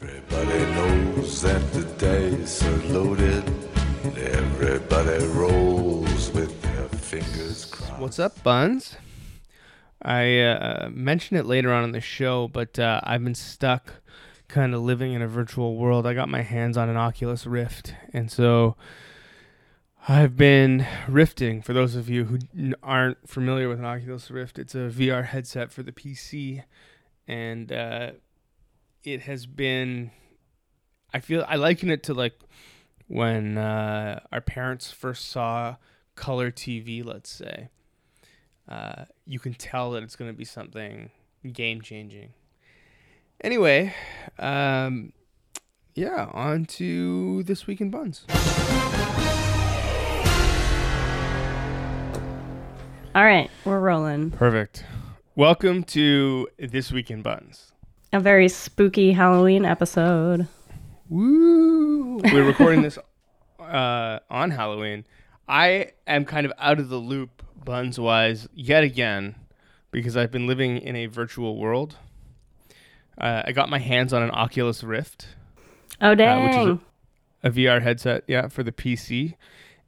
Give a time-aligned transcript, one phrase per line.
[0.00, 3.42] Everybody knows that the dice are loaded.
[4.16, 8.00] Everybody rolls with their fingers crossed.
[8.00, 8.94] What's up, Buns?
[10.00, 13.94] I uh, mentioned it later on in the show, but uh, I've been stuck
[14.46, 16.06] kind of living in a virtual world.
[16.06, 18.76] I got my hands on an Oculus Rift, and so
[20.06, 21.60] I've been rifting.
[21.60, 22.38] For those of you who
[22.84, 26.62] aren't familiar with an Oculus Rift, it's a VR headset for the PC,
[27.26, 28.10] and uh,
[29.04, 30.10] it has been.
[31.12, 32.38] I feel I liken it to like
[33.06, 35.76] when uh, our parents first saw
[36.14, 37.70] color TV, let's say.
[38.68, 41.10] Uh, you can tell that it's going to be something
[41.52, 42.34] game changing.
[43.42, 43.94] Anyway,
[44.38, 45.12] um,
[45.94, 48.26] yeah, on to this week in buns.
[53.14, 54.30] All right, we're rolling.
[54.32, 54.84] Perfect.
[55.34, 57.72] Welcome to this week in buns.
[58.10, 60.48] A very spooky Halloween episode.
[61.10, 62.16] Woo!
[62.18, 62.98] We're recording this
[63.60, 65.04] uh, on Halloween.
[65.46, 69.34] I am kind of out of the loop buns wise yet again
[69.90, 71.96] because I've been living in a virtual world.
[73.18, 75.28] Uh, I got my hands on an Oculus Rift.
[76.00, 76.78] Oh uh, which is
[77.42, 79.34] a, a VR headset, yeah, for the PC,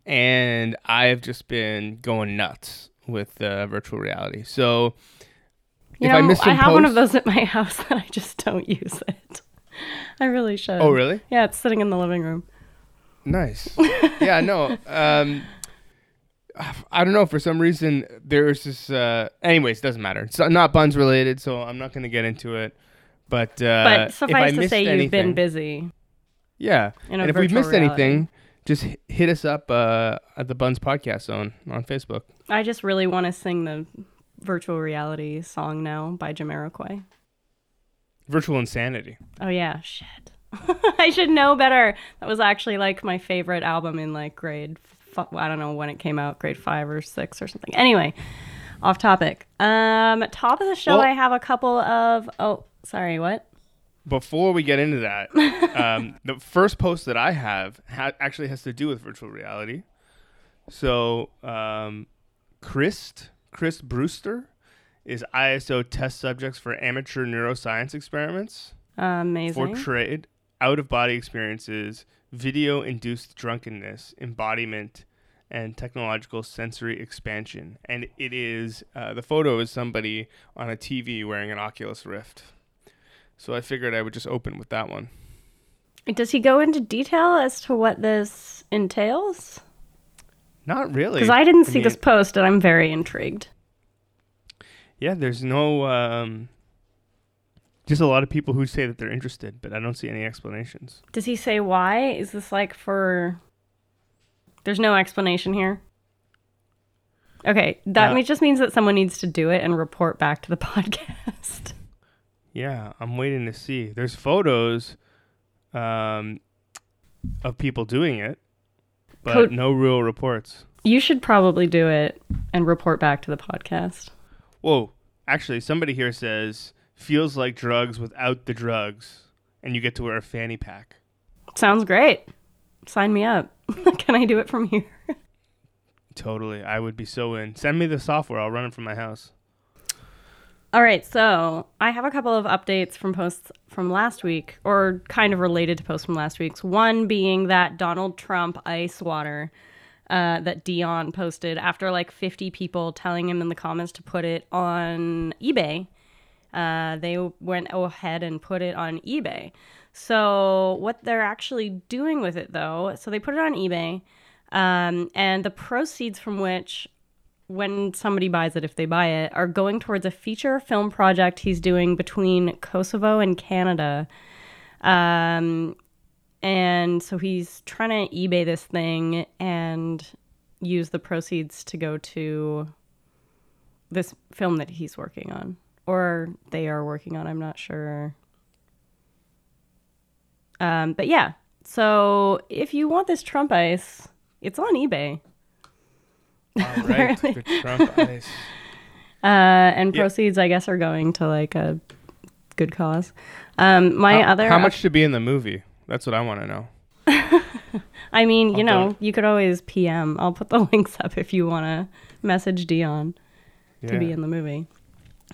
[0.04, 4.42] and I've just been going nuts with uh, virtual reality.
[4.42, 4.92] So
[6.00, 8.06] you if know, I miss some have one of those at my house and I
[8.10, 9.42] just don't use it.
[10.18, 10.80] I really should.
[10.80, 11.20] oh really?
[11.30, 12.44] Yeah, it's sitting in the living room.
[13.24, 13.68] Nice.
[14.20, 14.76] yeah, no.
[14.86, 15.42] Um,
[16.90, 17.26] I don't know.
[17.26, 18.90] For some reason, there's this.
[18.90, 20.22] Uh, anyways, doesn't matter.
[20.22, 22.76] It's not buns related, so I'm not going to get into it.
[23.28, 25.90] But uh, But if I suffice to say, you've been busy.
[26.58, 27.86] Yeah, and if we've missed reality.
[27.86, 28.28] anything,
[28.66, 32.22] just hit us up uh, at the Buns Podcast Zone on Facebook.
[32.48, 33.86] I just really want to sing the
[34.40, 37.02] virtual reality song now by Jamiroquai.
[38.28, 39.18] Virtual Insanity.
[39.40, 40.30] Oh yeah, shit.
[40.98, 41.96] I should know better.
[42.20, 44.78] That was actually like my favorite album in like grade.
[45.16, 47.74] F- I don't know when it came out, grade five or six or something.
[47.74, 48.14] Anyway,
[48.82, 49.46] off topic.
[49.58, 52.30] Um, top of the show, Well- I have a couple of.
[52.38, 53.46] Oh, sorry, what?
[54.08, 55.28] Before we get into that,
[55.76, 59.82] um, the first post that I have ha- actually has to do with virtual reality.
[60.70, 62.06] So, um,
[62.62, 63.12] Chris
[63.50, 64.48] Chris Brewster
[65.04, 69.74] is ISO test subjects for amateur neuroscience experiments amazing.
[69.74, 70.26] trade,
[70.60, 75.04] out of body experiences, video induced drunkenness, embodiment,
[75.50, 77.78] and technological sensory expansion.
[77.86, 82.44] And it is uh, the photo is somebody on a TV wearing an Oculus Rift.
[83.36, 85.08] So I figured I would just open with that one.
[86.06, 89.60] Does he go into detail as to what this entails?
[90.66, 91.14] Not really.
[91.20, 93.48] Because I didn't see mean, this post, and I'm very intrigued.
[94.98, 95.86] Yeah, there's no.
[95.86, 96.48] Um,
[97.86, 100.24] just a lot of people who say that they're interested, but I don't see any
[100.24, 101.02] explanations.
[101.12, 102.10] Does he say why?
[102.10, 103.40] Is this like for?
[104.64, 105.80] There's no explanation here.
[107.46, 110.50] Okay, that Uh, just means that someone needs to do it and report back to
[110.50, 111.72] the podcast.
[112.52, 113.88] Yeah, I'm waiting to see.
[113.90, 114.96] There's photos
[115.72, 116.40] um,
[117.42, 118.38] of people doing it,
[119.22, 120.64] but Code- no real reports.
[120.82, 122.22] You should probably do it
[122.54, 124.08] and report back to the podcast.
[124.62, 124.92] Whoa,
[125.28, 129.24] actually, somebody here says feels like drugs without the drugs,
[129.62, 130.96] and you get to wear a fanny pack.
[131.56, 132.24] Sounds great.
[132.86, 133.54] Sign me up.
[133.98, 134.86] Can I do it from here?
[136.14, 137.54] Totally, I would be so in.
[137.56, 138.40] Send me the software.
[138.40, 139.32] I'll run it from my house.
[140.72, 145.02] All right, so I have a couple of updates from posts from last week, or
[145.08, 146.62] kind of related to posts from last week's.
[146.62, 149.50] One being that Donald Trump ice water
[150.10, 154.24] uh, that Dion posted after like 50 people telling him in the comments to put
[154.24, 155.88] it on eBay.
[156.54, 159.50] Uh, they went ahead and put it on eBay.
[159.92, 164.02] So, what they're actually doing with it though, so they put it on eBay,
[164.52, 166.86] um, and the proceeds from which
[167.50, 171.40] when somebody buys it, if they buy it, are going towards a feature film project
[171.40, 174.06] he's doing between Kosovo and Canada.
[174.82, 175.74] Um,
[176.42, 180.06] and so he's trying to eBay this thing and
[180.60, 182.68] use the proceeds to go to
[183.90, 185.56] this film that he's working on.
[185.86, 188.14] Or they are working on, I'm not sure.
[190.60, 191.32] Um, but yeah,
[191.64, 194.06] so if you want this Trump ice,
[194.40, 195.20] it's on eBay.
[196.58, 198.26] All right, the Trump ice.
[199.22, 199.26] Uh,
[199.76, 200.00] and Yeah.
[200.00, 201.78] proceeds, I guess, are going to like a
[202.56, 203.12] good cause.
[203.58, 205.62] Um, my how, other, how much to be in the movie?
[205.88, 206.68] That's what I want to know.
[208.14, 210.16] I mean, you I'll know, do you could always PM.
[210.18, 211.88] I'll put the links up if you want to
[212.26, 213.14] message Dion
[213.86, 214.66] to be in the movie.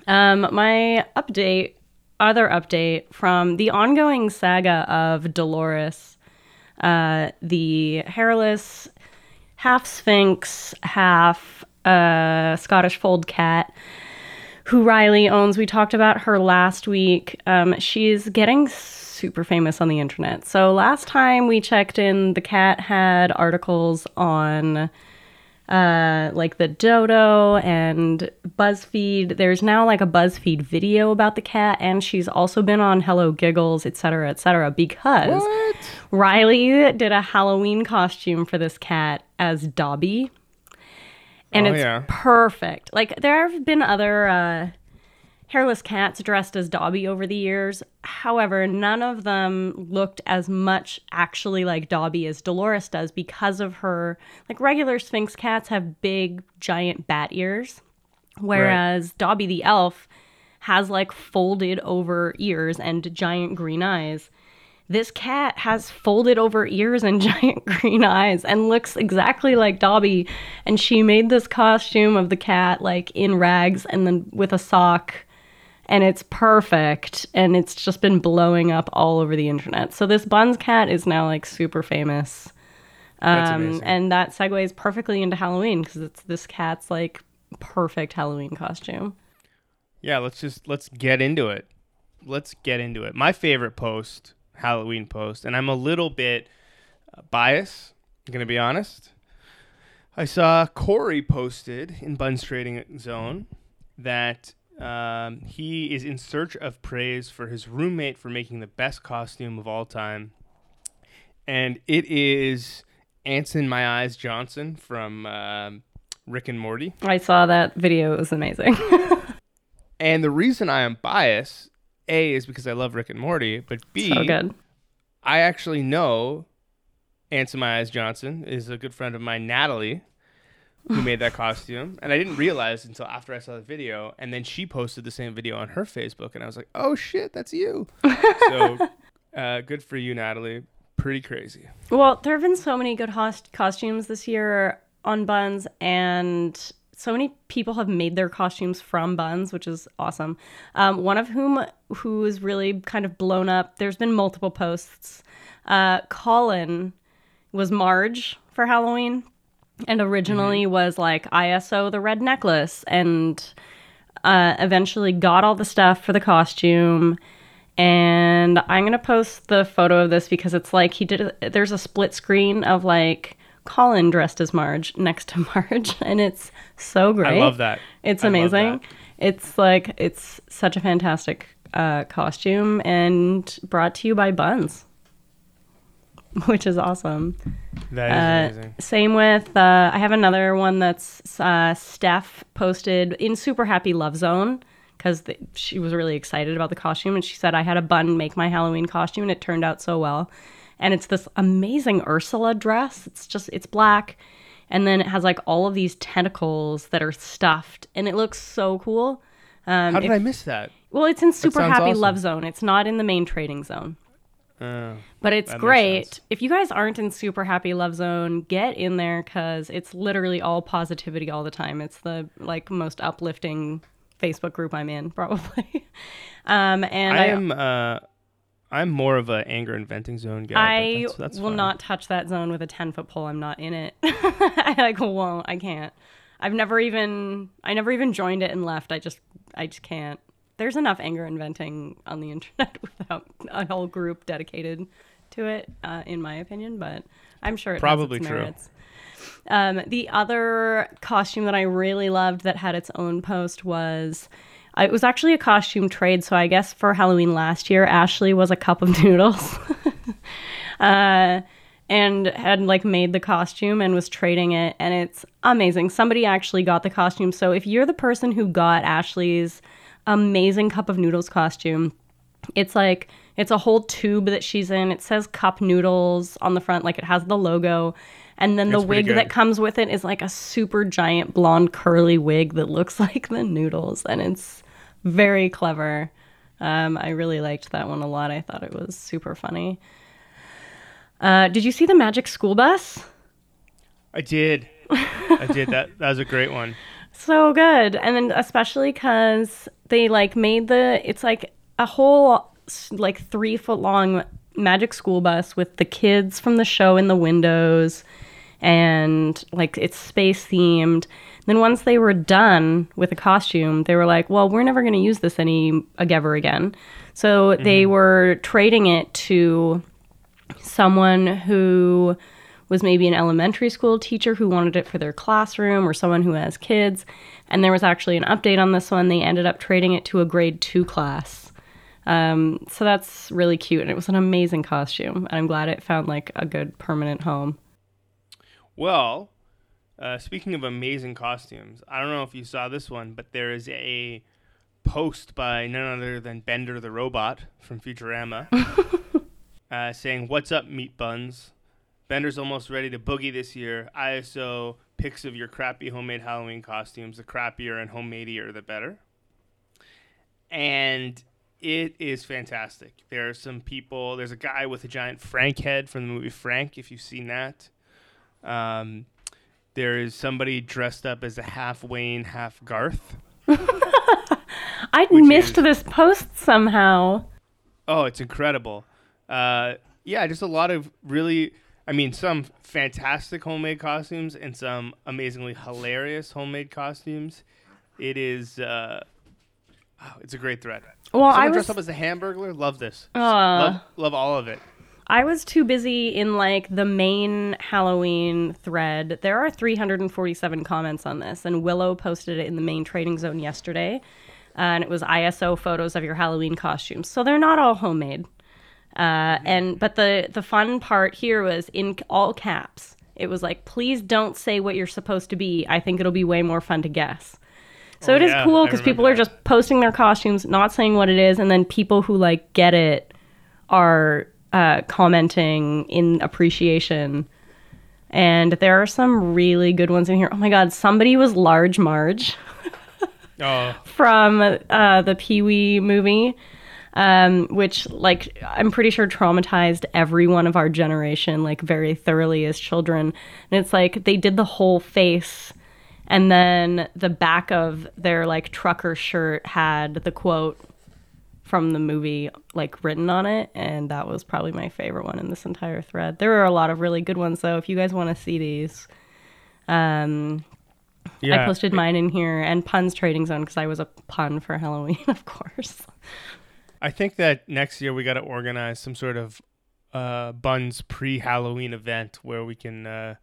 [0.08, 1.74] Um, my update
[2.18, 6.16] other update from the ongoing saga of Dolores,
[6.80, 8.88] uh, the hairless,
[9.56, 13.72] half Sphynx, half uh, Scottish fold cat
[14.66, 15.56] who Riley owns.
[15.56, 17.40] We talked about her last week.
[17.46, 20.46] Um, she's getting super famous on the internet.
[20.46, 24.90] So last time we checked in, the cat had articles on
[25.68, 29.36] uh, like the dodo and BuzzFeed.
[29.36, 33.32] There's now like a BuzzFeed video about the cat, and she's also been on Hello
[33.32, 34.70] Giggles, etc., etc.
[34.70, 35.76] because What?
[36.10, 40.30] Riley did a Halloween costume for this cat as Dobby.
[41.52, 42.02] And Oh, it's yeah.
[42.08, 42.90] perfect.
[42.92, 44.70] Like there have been other uh,
[45.48, 47.82] hairless cats dressed as Dobby over the years.
[48.02, 53.74] However, none of them looked as much actually like Dobby as Dolores does because of
[53.76, 54.18] her.
[54.48, 57.80] Like regular Sphynx cats have big, giant bat ears,
[58.40, 60.08] whereas Dobby the elf
[60.60, 64.30] has like folded over ears and giant green eyes.
[64.88, 70.28] This cat has folded over ears and giant green eyes and looks exactly like Dobby.
[70.64, 74.58] And she made this costume of the cat like in rags and then with a
[74.58, 75.14] sock.
[75.86, 77.26] And it's perfect.
[77.34, 79.92] And it's just been blowing up all over the internet.
[79.92, 82.52] So this Buns cat is now like super famous.
[83.22, 87.22] Um, and that segues perfectly into Halloween because it's this cat's like
[87.60, 89.16] perfect Halloween costume.
[90.00, 91.66] Yeah, let's just let's get into it.
[92.24, 93.14] Let's get into it.
[93.14, 96.48] My favorite post, Halloween post, and I'm a little bit
[97.16, 97.92] uh, biased.
[98.26, 99.10] I'm gonna be honest.
[100.16, 103.46] I saw Corey posted in Buns Trading Zone
[103.98, 109.02] that um, he is in search of praise for his roommate for making the best
[109.02, 110.32] costume of all time,
[111.46, 112.82] and it is
[113.24, 115.82] Ants in My Eyes Johnson from um,
[116.26, 116.94] Rick and Morty.
[117.02, 118.14] I saw that video.
[118.14, 118.76] It was amazing.
[119.98, 121.70] And the reason I am biased,
[122.08, 124.54] A, is because I love Rick and Morty, but B, so good.
[125.22, 126.46] I actually know
[127.30, 130.02] Ants in My Eyes Johnson is a good friend of mine, Natalie,
[130.88, 131.98] who made that costume.
[132.00, 134.14] And I didn't realize until after I saw the video.
[134.18, 136.34] And then she posted the same video on her Facebook.
[136.34, 137.88] And I was like, oh shit, that's you.
[138.48, 138.78] so
[139.36, 140.62] uh, good for you, Natalie.
[140.96, 141.68] Pretty crazy.
[141.90, 147.12] Well, there have been so many good host- costumes this year on Buns, and so
[147.12, 150.38] many people have made their costumes from Buns, which is awesome.
[150.74, 151.64] Um, one of whom
[151.94, 153.78] who is really kind of blown up.
[153.78, 155.22] There's been multiple posts.
[155.66, 156.94] Uh, Colin
[157.52, 159.24] was Marge for Halloween,
[159.86, 163.44] and originally was like ISO the red necklace, and
[164.24, 167.18] uh, eventually got all the stuff for the costume.
[167.76, 171.20] And I'm gonna post the photo of this because it's like he did.
[171.42, 176.20] A, there's a split screen of like Colin dressed as Marge next to Marge, and
[176.20, 177.36] it's so great.
[177.36, 177.78] I love that.
[178.02, 178.78] It's amazing.
[178.78, 178.80] that.
[179.18, 184.84] It's like it's such a fantastic uh, costume and brought to you by Buns,
[186.46, 187.36] which is awesome.
[187.92, 188.74] That is Uh, amazing.
[188.78, 194.16] same with uh, I have another one that's uh, Steph posted in Super Happy Love
[194.16, 194.62] Zone
[194.98, 195.22] because
[195.54, 198.36] she was really excited about the costume and she said I had a bun make
[198.36, 200.30] my Halloween costume and it turned out so well.
[200.78, 203.06] And it's this amazing Ursula dress.
[203.06, 204.16] It's just it's black
[204.68, 208.40] and then it has like all of these tentacles that are stuffed and it looks
[208.40, 209.22] so cool.
[209.66, 210.70] Um, How did if- I miss that?
[210.90, 212.00] well, it's in Super Happy awesome.
[212.00, 212.44] Love Zone.
[212.44, 213.96] It's not in the main trading zone.
[214.60, 216.20] Uh, But it's great.
[216.30, 220.40] If you guys aren't in Super Happy Love Zone, get in there because it's literally
[220.40, 221.80] all positivity all the time.
[221.82, 223.82] It's the like most uplifting
[224.20, 225.86] Facebook group I'm in, probably.
[226.46, 227.52] um, and I I, am.
[227.52, 227.98] Uh,
[228.76, 230.60] I'm more of a anger inventing zone guy.
[230.60, 231.56] I that's, that's will fine.
[231.56, 233.26] not touch that zone with a ten foot pole.
[233.26, 233.94] I'm not in it.
[234.02, 235.46] I like won't.
[235.48, 235.94] I can't.
[236.38, 237.48] I've never even.
[237.64, 238.92] I never even joined it and left.
[238.92, 239.18] I just.
[239.54, 240.20] I just can't.
[240.58, 244.86] There's enough anger inventing on the internet without a whole group dedicated
[245.30, 246.78] to it, uh, in my opinion.
[246.78, 247.04] But
[247.42, 248.54] I'm sure it Probably true.
[249.48, 254.28] Um, the other costume that I really loved that had its own post was.
[254.76, 258.34] Uh, It was actually a costume trade, so I guess for Halloween last year, Ashley
[258.34, 259.58] was a cup of noodles.
[260.80, 261.40] uh,
[261.88, 265.88] and had like made the costume and was trading it and it's amazing.
[265.88, 267.30] Somebody actually got the costume.
[267.30, 269.62] So if you're the person who got ashley's
[270.08, 271.92] amazing cup of noodles costume
[272.54, 274.90] it's like it's a whole tube that she's in.
[274.90, 277.94] It says cup noodles on the front like it has the logo.
[278.38, 281.72] And then the It's wig that comes with it is like a super giant blonde
[281.72, 284.62] curly wig that looks like the noodles and it's
[285.06, 286.10] very clever
[286.60, 289.78] um, i really liked that one a lot i thought it was super funny
[291.20, 293.02] uh, did you see the magic school bus?
[294.12, 294.68] I did.
[294.90, 295.90] I did that.
[295.98, 296.74] That was a great one.
[297.18, 297.96] So good.
[297.96, 302.54] And then especially because they like made the, it's like a whole
[302.90, 304.22] like three foot long
[304.54, 308.04] magic school bus with the kids from the show in the windows
[308.60, 311.06] and like it's space themed
[311.46, 314.92] then once they were done with a costume they were like well we're never going
[314.92, 316.74] to use this any ever again
[317.14, 319.82] so they were trading it to
[320.60, 322.16] someone who
[322.68, 326.32] was maybe an elementary school teacher who wanted it for their classroom or someone who
[326.32, 327.06] has kids.
[327.48, 329.08] And there was actually an update on this one.
[329.08, 331.52] They ended up trading it to a grade two class.
[332.06, 333.82] Um, so that's really cute.
[333.82, 335.26] And it was an amazing costume.
[335.30, 337.58] And I'm glad it found like a good permanent home.
[338.76, 339.30] Well,
[339.98, 343.52] uh, speaking of amazing costumes, I don't know if you saw this one, but there
[343.52, 344.22] is a
[344.84, 348.48] post by none other than Bender the Robot from Futurama
[349.70, 351.52] uh, saying, What's up, meat buns?
[352.08, 353.88] Bender's almost ready to boogie this year.
[353.96, 357.16] ISO pics of your crappy homemade Halloween costumes.
[357.16, 358.98] The crappier and homemadier, the better.
[360.50, 361.20] And
[361.60, 363.02] it is fantastic.
[363.10, 364.16] There are some people.
[364.16, 367.26] There's a guy with a giant Frank head from the movie Frank, if you've seen
[367.26, 367.70] that.
[368.44, 369.06] Um,
[369.76, 373.16] there is somebody dressed up as a half Wayne, half Garth.
[373.48, 377.26] I missed is- this post somehow.
[377.86, 378.84] Oh, it's incredible.
[379.28, 381.52] Uh, yeah, just a lot of really,
[381.86, 387.44] I mean, some fantastic homemade costumes and some amazingly hilarious homemade costumes.
[387.98, 389.04] It is, uh,
[390.02, 390.82] oh, it's a great thread.
[391.12, 392.56] Well, Someone I was dressed up as a hamburglar.
[392.56, 393.08] Love this.
[393.14, 393.62] Aw.
[393.64, 394.58] love, love all of it.
[395.08, 399.20] I was too busy in like the main Halloween thread.
[399.22, 403.38] There are 347 comments on this, and Willow posted it in the main trading zone
[403.38, 404.00] yesterday.
[404.56, 407.08] Uh, and it was ISO photos of your Halloween costumes.
[407.08, 408.24] So they're not all homemade.
[408.96, 412.96] Uh, and but the the fun part here was in all caps.
[413.14, 415.66] It was like, please don't say what you're supposed to be.
[415.68, 417.38] I think it'll be way more fun to guess.
[418.00, 420.72] So Oh, it is yeah, cool because people remember are just posting their costumes, not
[420.72, 423.12] saying what it is, and then people who like get it
[423.68, 427.26] are uh, commenting in appreciation.
[428.08, 430.30] And there are some really good ones in here.
[430.32, 432.36] Oh my god, somebody was Large Marge
[433.40, 436.34] Oh, from uh, the Pee Wee movie,
[436.94, 442.58] um, which like I'm pretty sure traumatized everyone of our generation like very thoroughly as
[442.58, 443.12] children.
[443.50, 445.52] And it's like they did the whole face,
[446.06, 450.58] and then the back of their like trucker shirt had the quote
[451.46, 455.30] from the movie like written on it, and that was probably my favorite one in
[455.30, 456.18] this entire thread.
[456.18, 457.56] There are a lot of really good ones though.
[457.56, 458.88] If you guys want to see these.
[459.68, 460.44] Um,
[461.20, 461.42] yeah.
[461.42, 464.58] I posted mine in here and puns trading zone because I was a pun for
[464.58, 465.82] Halloween, of course.
[466.82, 469.40] I think that next year we got to organize some sort of
[469.94, 473.14] uh, Buns pre-Halloween event where we can uh,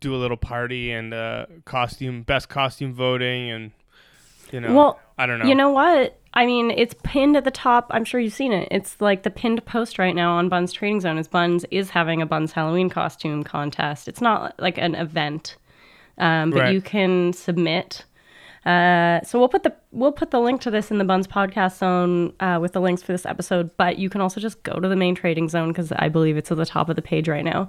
[0.00, 3.72] do a little party and uh, costume best costume voting and
[4.52, 5.46] you know Well, I don't know.
[5.46, 6.18] You know what?
[6.38, 7.88] I mean, it's pinned at the top.
[7.90, 8.68] I'm sure you've seen it.
[8.70, 12.22] It's like the pinned post right now on Buns Trading Zone is Buns is having
[12.22, 14.06] a Buns Halloween costume contest.
[14.06, 15.56] It's not like an event,
[16.16, 16.72] um, but Right.
[16.74, 18.04] you can submit.
[18.64, 21.78] Uh, so we'll put the we'll put the link to this in the Buns podcast
[21.78, 23.76] zone uh, with the links for this episode.
[23.76, 26.52] But you can also just go to the main trading zone because I believe it's
[26.52, 27.66] at the top of the page right now.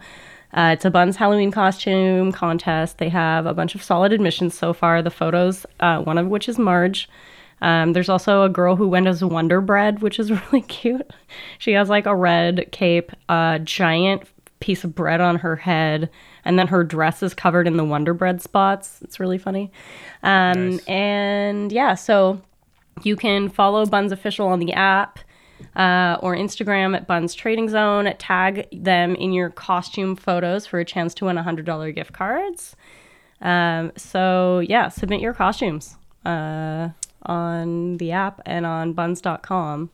[0.53, 2.99] Uh, it's a Buns Halloween costume contest.
[2.99, 5.01] They have a bunch of solid admissions so far.
[5.01, 7.09] The photos, uh, one of which is Marge.
[7.61, 11.11] Um, there's also a girl who went as Wonder Bread, which is really cute.
[11.57, 14.23] She has like a red cape, a giant
[14.59, 16.09] piece of bread on her head,
[16.45, 18.99] and then her dress is covered in the Wonder Bread spots.
[19.01, 19.71] It's really funny.
[20.23, 20.85] Um, Nice.
[20.85, 22.41] And yeah, so
[23.03, 25.19] you can follow Buns Official on the app
[25.75, 28.13] uh, or Instagram at Buns Trading Zone.
[28.17, 32.75] Tag them in your costume photos for a chance to win $100 gift cards.
[33.41, 36.89] Um, so yeah, submit your costumes uh,
[37.23, 39.89] on the app and on buns.com.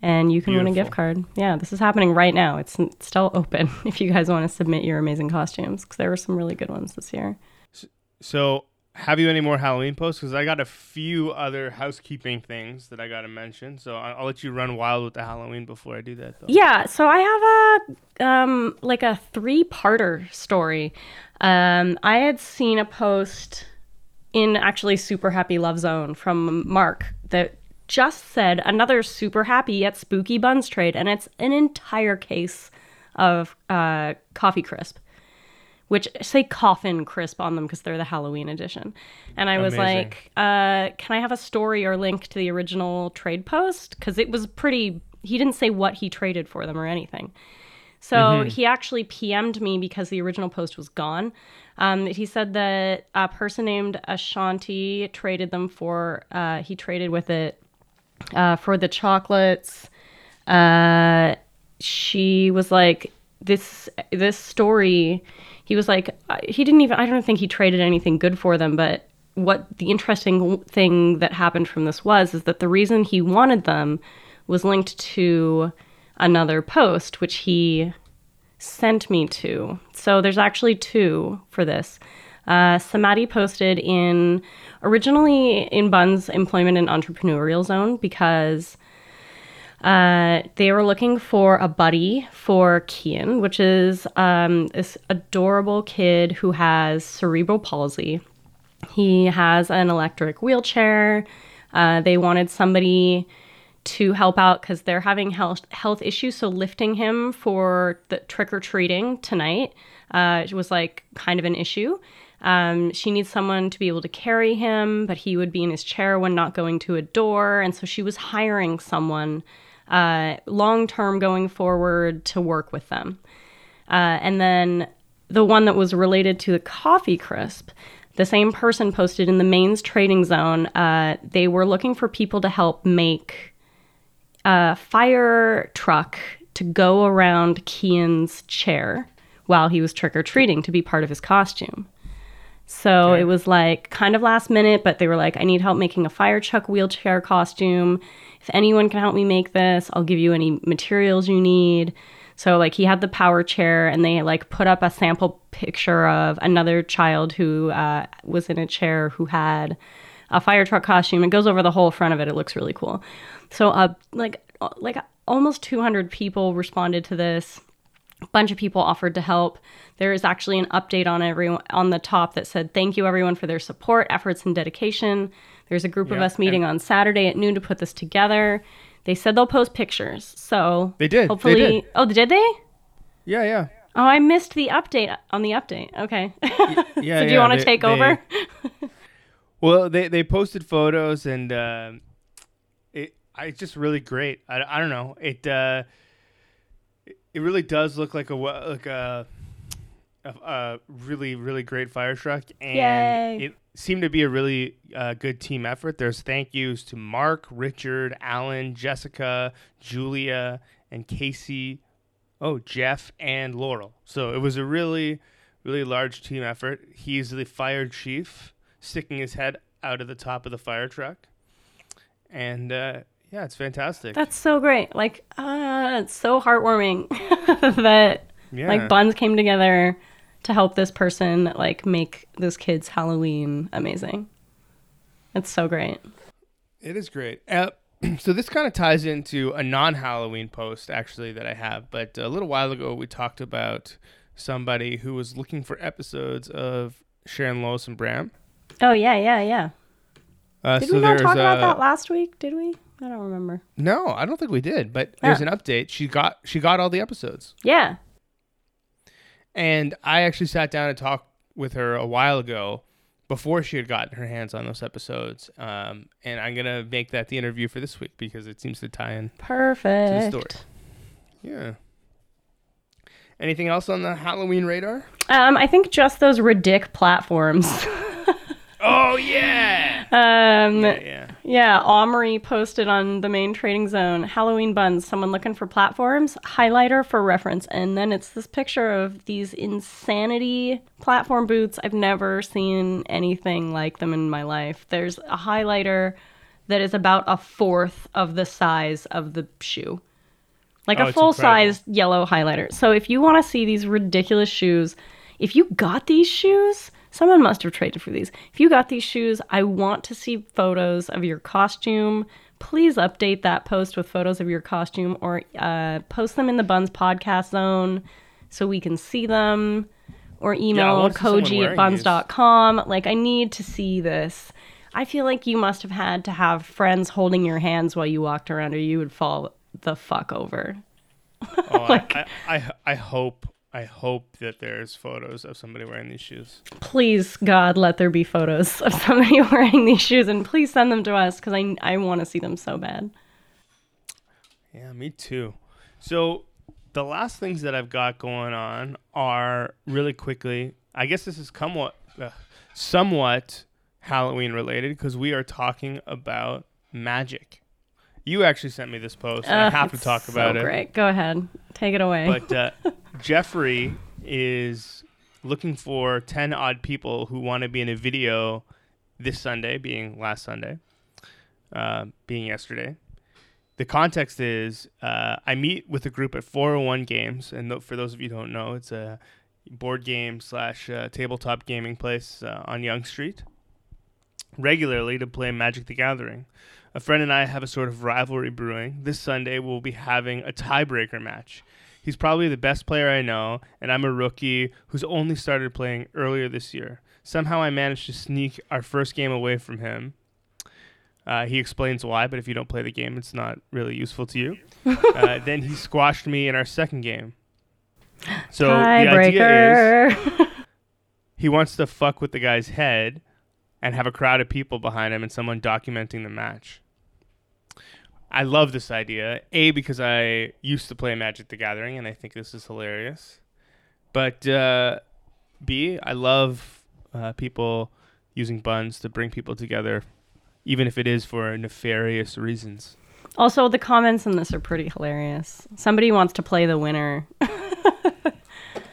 [0.00, 1.24] And you can win a gift card.
[1.34, 2.56] Yeah, this is happening right now.
[2.58, 6.16] It's still open if you guys want to submit your amazing costumes because there were
[6.16, 7.36] some really good ones this year.
[8.20, 8.64] So,
[8.94, 10.20] have you any more Halloween posts?
[10.20, 13.78] Because I got a few other housekeeping things that I got to mention.
[13.78, 16.40] So I- I'll let you run wild with the Halloween before I do that.
[16.40, 16.46] Though.
[16.48, 20.92] Yeah, so I have a um like a three-parter story.
[21.40, 23.66] Um I had seen a post
[24.32, 27.54] in actually Super Happy Love Zone from Mark that
[27.86, 32.70] just said another super happy yet spooky buns trade and it's an entire case
[33.16, 34.98] of uh coffee crisp
[35.88, 38.94] which say coffin crisp on them because they're the Halloween edition.
[39.36, 39.96] And I was Amazing.
[39.96, 43.98] like, uh, can I have a story or link to the original trade post?
[43.98, 47.32] Because it was pretty, he didn't say what he traded for them or anything.
[48.00, 51.32] So he actually PM'd me because the original post was gone.
[51.78, 57.28] Um, he said that a person named Ashanti traded them for, uh, he traded with
[57.28, 57.60] it
[58.34, 59.90] uh, for the chocolates.
[60.46, 61.34] Uh,
[61.80, 65.22] she was like, this this story.
[65.64, 66.98] He was like, uh, he didn't even.
[66.98, 71.32] I don't think he traded anything good for them, but what the interesting thing that
[71.32, 74.00] happened from this was is that the reason he wanted them
[74.48, 75.72] was linked to
[76.18, 77.92] another post which he
[78.58, 79.78] sent me to.
[79.92, 81.98] So there's actually two for this.
[82.46, 84.42] Uh, Samadhi posted in
[84.82, 88.76] originally in Bun's employment and entrepreneurial zone because
[89.82, 96.32] uh, they were looking for a buddy for Kian, which is um, this adorable kid
[96.32, 98.20] who has cerebral palsy.
[98.90, 101.24] He has an electric wheelchair.
[101.72, 103.28] Uh, they wanted somebody
[103.88, 106.36] to help out because they're having health health issues.
[106.36, 109.72] So lifting him for the trick or treating tonight
[110.10, 111.98] uh, was like kind of an issue.
[112.40, 115.70] Um, she needs someone to be able to carry him, but he would be in
[115.70, 117.60] his chair when not going to a door.
[117.60, 119.42] And so she was hiring someone
[119.88, 123.18] uh, long term going forward to work with them.
[123.90, 124.86] Uh, and then
[125.28, 127.70] the one that was related to the coffee crisp,
[128.16, 130.66] the same person posted in the mains trading zone.
[130.66, 133.47] Uh, they were looking for people to help make
[134.44, 136.18] a fire truck
[136.54, 139.08] to go around Kian's chair
[139.46, 141.86] while he was trick or treating to be part of his costume.
[142.66, 143.22] So Okay.
[143.22, 146.04] it was like kind of last minute, but they were like, I need help making
[146.04, 148.00] a fire truck wheelchair costume.
[148.42, 151.94] If anyone can help me make this, I'll give you any materials you need.
[152.36, 156.06] So like he had the power chair and they like put up a sample picture
[156.06, 159.76] of another child who uh, was in a chair who had
[160.30, 161.24] a fire truck costume.
[161.24, 162.28] It goes over the whole front of it.
[162.28, 163.02] It looks really cool.
[163.50, 164.42] So uh, like
[164.78, 167.60] like almost 200 people responded to this
[168.20, 169.58] a bunch of people offered to help.
[169.98, 173.36] There is actually an update on everyone on the top that said thank you everyone
[173.36, 175.30] for their support, efforts, and dedication.
[175.68, 178.64] There's a group of us meeting on Saturday at noon to put this together.
[179.04, 181.24] They said they'll post pictures, so They did.
[181.24, 181.84] They Hopefully, did.
[181.94, 182.46] oh, did they?
[183.24, 183.68] Yeah, yeah.
[183.94, 185.90] Oh, I missed the update on the update.
[185.98, 186.32] Okay.
[187.00, 188.18] Yeah, so do you yeah, want to take they- over?
[189.60, 191.92] Well, they they posted photos and uh,
[192.92, 194.40] it it's just really great.
[194.48, 195.16] I, I don't know.
[195.20, 195.84] It uh,
[197.06, 199.26] it, really does look like a like a
[200.24, 203.46] a, a really really great fire truck and Yay.
[203.46, 205.98] it seemed to be a really uh, good team effort.
[205.98, 211.80] There's thank yous to Mark, Richard, Alan, Jessica, Julia, and Casey.
[212.40, 213.94] Oh, Jeff and Laurel.
[214.04, 215.20] So it was a really,
[215.64, 216.86] really large team effort.
[216.94, 221.28] He's the fire chief, sticking his head out of the top of the fire truck.
[222.30, 224.14] And uh, yeah, it's fantastic.
[224.14, 224.94] That's so great.
[224.94, 227.08] Like, uh, it's so heartwarming
[227.82, 228.68] that yeah.
[228.68, 229.96] like buns came together
[230.44, 234.28] to help this person like make this kid's Halloween amazing.
[235.34, 235.98] It's so great.
[236.80, 237.42] It is great.
[237.48, 237.70] Uh,
[238.18, 242.28] so this kind of ties into a non-Halloween post actually that I have, but a
[242.28, 243.96] little while ago we talked about
[244.34, 248.30] somebody who was looking for episodes of Sharon Lois and Bram.
[248.80, 249.70] Oh yeah, yeah, yeah.
[250.64, 252.38] Uh, Did so we not talk about that last week?
[252.38, 252.74] Did we?
[253.00, 253.62] I don't remember.
[253.76, 254.92] No, I don't think we did.
[254.92, 255.88] But there's an update.
[255.88, 257.96] She got she got all the episodes, Yeah.
[259.54, 262.82] and I actually sat down and talked with her a while ago
[263.28, 265.50] before she had gotten her hands on those episodes.
[265.58, 268.88] Um, and I'm gonna make that the interview for this week because it seems to
[268.88, 270.08] tie in Perfect.
[270.08, 270.64] to the story.
[271.42, 271.74] Yeah.
[273.40, 275.04] Anything else on the Halloween radar?
[275.28, 277.70] Um, I think just those ridic platforms.
[278.80, 280.04] Oh yeah.
[280.12, 281.26] um, Yeah, yeah.
[281.42, 285.06] yeah, Omri posted on the main trading zone Halloween buns.
[285.06, 286.36] Someone looking for platforms.
[286.44, 291.78] Highlighter for reference, and then it's this picture of these insanity platform boots.
[291.82, 294.86] I've never seen anything like them in my life.
[294.88, 296.14] There's a highlighter
[296.68, 300.00] that is about a fourth of the size of the shoe.
[300.86, 302.72] Like Oh, a full size yellow highlighter.
[302.72, 304.96] So if you want to see these ridiculous shoes,
[305.38, 308.30] if you got these shoes, someone must have traded for these.
[308.52, 312.26] If you got these shoes, I want to see photos of your costume.
[312.58, 316.62] Please update that post with photos of your costume or uh, post them in the
[316.62, 318.02] Buns podcast zone
[318.50, 319.88] so we can see them.
[320.40, 322.84] Or email want to see someone koji at buns.com.
[322.86, 324.52] Like, I need to see this.
[324.94, 328.22] I feel like you must have had to have friends holding your hands while you
[328.22, 330.76] walked around, or you would fall the fuck over.
[331.42, 336.22] Oh, I, I, I, I hope I hope that there's photos of somebody wearing these
[336.22, 336.62] shoes.
[336.80, 341.04] Please, God, let there be photos of somebody wearing these shoes, and please send them
[341.04, 343.10] to us because I, I want to see them so bad.
[344.72, 345.54] Yeah, me too.
[346.00, 346.44] So
[346.94, 350.74] the last things that I've got going on are really quickly.
[350.94, 352.30] I guess this is somewhat, uh,
[352.74, 353.64] somewhat
[354.00, 357.60] Halloween related because we are talking about magic
[358.28, 360.62] You actually sent me this post, and I have to talk so about it.
[360.62, 360.92] Great.
[360.92, 361.48] Go ahead.
[361.72, 362.26] Take it away.
[362.26, 362.90] But uh,
[363.22, 365.02] Jeffrey is
[365.42, 368.64] looking for 10 odd people who want to be in a video
[369.18, 370.78] this Sunday, being last Sunday,
[371.72, 372.96] uh, being yesterday.
[373.78, 377.96] The context is uh, I meet with a group at 401 Games, and th- for
[377.96, 379.18] those of you who don't know, it's a
[379.70, 383.42] board game slash uh, tabletop gaming place uh, on Yonge Street
[384.58, 386.46] regularly to play Magic the Gathering.
[386.98, 389.02] A friend and I have a sort of rivalry brewing.
[389.04, 391.62] This Sunday, we'll be having a tiebreaker match.
[392.02, 396.08] He's probably the best player I know, and I'm a rookie who's only started playing
[396.16, 397.00] earlier this year.
[397.22, 400.14] Somehow I managed to sneak our first game away from him.
[401.24, 404.26] Uh, he explains why, but if you don't play the game, it's not really useful
[404.26, 404.56] to you.
[404.84, 407.32] uh, then he squashed me in our second game.
[408.50, 410.48] So the idea is Tiebreaker.
[411.36, 413.20] he wants to fuck with the guy's head
[413.80, 416.82] and have a crowd of people behind him and someone documenting the match.
[418.30, 419.40] I love this idea.
[419.52, 423.40] A because I used to play Magic the Gathering and I think this is hilarious.
[424.12, 425.00] But uh,
[425.64, 426.82] B, I love
[427.14, 427.90] uh, people
[428.34, 430.02] using buns to bring people together,
[430.64, 432.96] even if it is for nefarious reasons.
[433.36, 435.66] also, the comments in this are pretty hilarious.
[435.76, 437.26] Somebody wants to play the winner.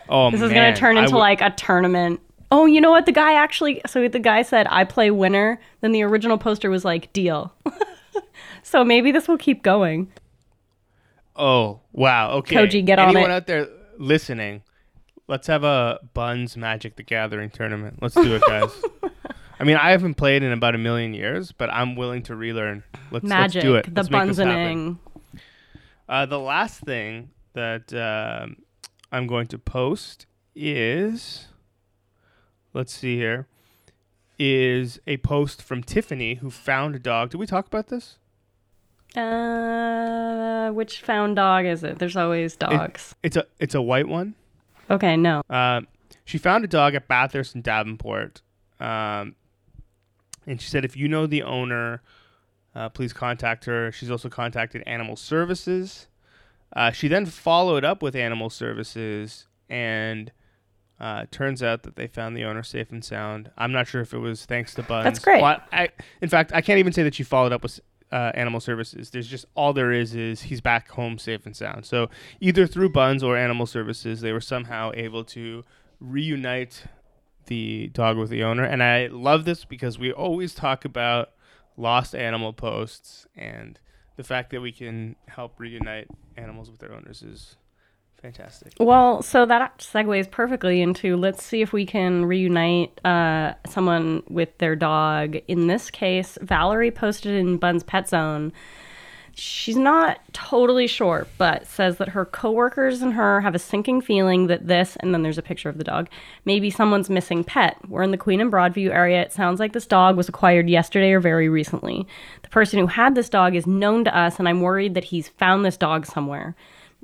[0.07, 2.21] Oh This is going to turn into w- like a tournament.
[2.51, 3.05] Oh, you know what?
[3.05, 5.59] The guy actually, so the guy said, I play winner.
[5.81, 7.53] Then the original poster was like, deal.
[8.63, 10.11] so maybe this will keep going.
[11.35, 12.31] Oh wow!
[12.37, 13.33] Okay, Koji, get on Anyone it.
[13.33, 14.63] out there listening?
[15.27, 17.99] Let's have a Buns Magic the Gathering tournament.
[18.01, 18.71] Let's do it, guys.
[19.59, 22.83] I mean, I haven't played in about a million years, but I'm willing to relearn.
[23.11, 23.95] Let's Magic, let's do it.
[23.95, 24.99] the Let's.
[26.07, 28.57] Uh, the last thing that um
[29.11, 30.25] I'm going to post
[30.55, 31.47] is,
[32.73, 33.47] let's see here,
[34.37, 37.29] is a post from Tiffany who found a dog.
[37.31, 38.17] Did we talk about this?
[39.15, 41.99] Uh, which found dog is it?
[41.99, 43.15] There's always dogs.
[43.23, 44.35] It's a it's a white one.
[44.89, 45.41] okay, no.
[45.49, 45.81] Uh,
[46.25, 48.41] she found a dog at Bathurst and Davenport.
[48.79, 49.35] Um,
[50.47, 52.01] and she said, if you know the owner,
[52.75, 53.91] uh, please contact her.
[53.91, 56.07] She's also contacted Animal Services.
[56.75, 60.31] Uh, she then followed up with Animal Services, and
[60.99, 63.51] uh, turns out that they found the owner safe and sound.
[63.57, 65.03] I'm not sure if it was thanks to Buns.
[65.03, 65.41] That's great.
[65.41, 65.89] Well, I,
[66.21, 67.79] in fact, I can't even say that you followed up with
[68.11, 69.09] uh, Animal Services.
[69.09, 71.85] There's just all there is is he's back home safe and sound.
[71.85, 75.63] So either through Buns or Animal Services, they were somehow able to
[75.99, 76.83] reunite
[77.47, 78.63] the dog with the owner.
[78.63, 81.31] And I love this because we always talk about
[81.77, 83.79] lost animal posts and
[84.15, 87.57] the fact that we can help reunite animals with their owners is
[88.21, 88.73] fantastic.
[88.79, 94.57] Well, so that segues perfectly into let's see if we can reunite uh, someone with
[94.57, 95.37] their dog.
[95.47, 98.51] In this case, Valerie posted in Bun's Pet Zone.
[99.37, 104.47] She's not totally sure, but says that her coworkers and her have a sinking feeling
[104.47, 106.07] that this, and then there's a picture of the dog,
[106.45, 107.77] maybe someone's missing pet.
[107.89, 109.21] We're in the Queen and Broadview area.
[109.21, 112.07] It sounds like this dog was acquired yesterday or very recently.
[112.43, 115.27] The person who had this dog is known to us, and I'm worried that he's
[115.27, 116.55] found this dog somewhere.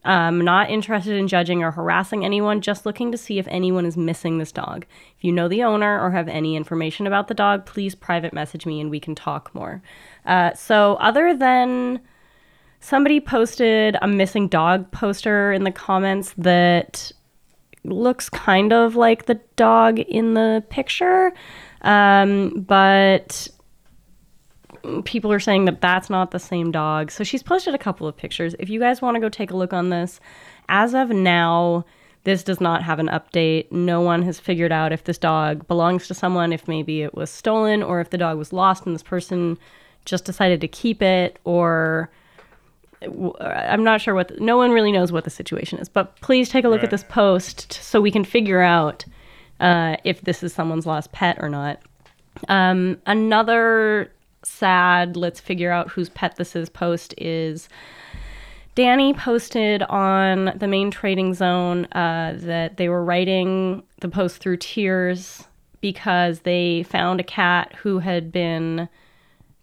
[0.04, 3.96] I'm not interested in judging or harassing anyone, just looking to see if anyone is
[3.96, 4.86] missing this dog.
[5.18, 8.66] If you know the owner or have any information about the dog, please private message
[8.66, 9.84] me and we can talk more.
[10.26, 12.02] Uh, so, other than
[12.80, 17.12] somebody posted a missing dog poster in the comments that
[17.84, 21.32] looks kind of like the dog in the picture,
[21.84, 23.48] um, but
[25.06, 27.12] people are saying that that's not the same dog.
[27.12, 28.56] So she's posted a couple of pictures.
[28.60, 30.20] If you guys want to go take a look on this,
[30.70, 31.86] as of now,
[32.24, 33.72] this does not have an update.
[33.72, 37.30] No one has figured out if this dog belongs to someone, if maybe it was
[37.30, 39.58] stolen, or if the dog was lost and this person
[40.06, 42.10] just decided to keep it, or
[43.39, 44.28] I'm not sure what.
[44.28, 45.89] The, no one really knows what the situation is.
[45.89, 46.86] But please take a look Right.
[46.86, 49.06] at this post so we can figure out
[49.60, 51.80] uh, if this is someone's lost pet or not.
[52.48, 54.12] Um, another
[54.43, 57.69] sad, let's figure out whose pet this is post is
[58.75, 64.58] Danny posted on the main trading zone uh, that they were writing the post through
[64.58, 65.43] tears
[65.82, 68.88] because they found a cat who had been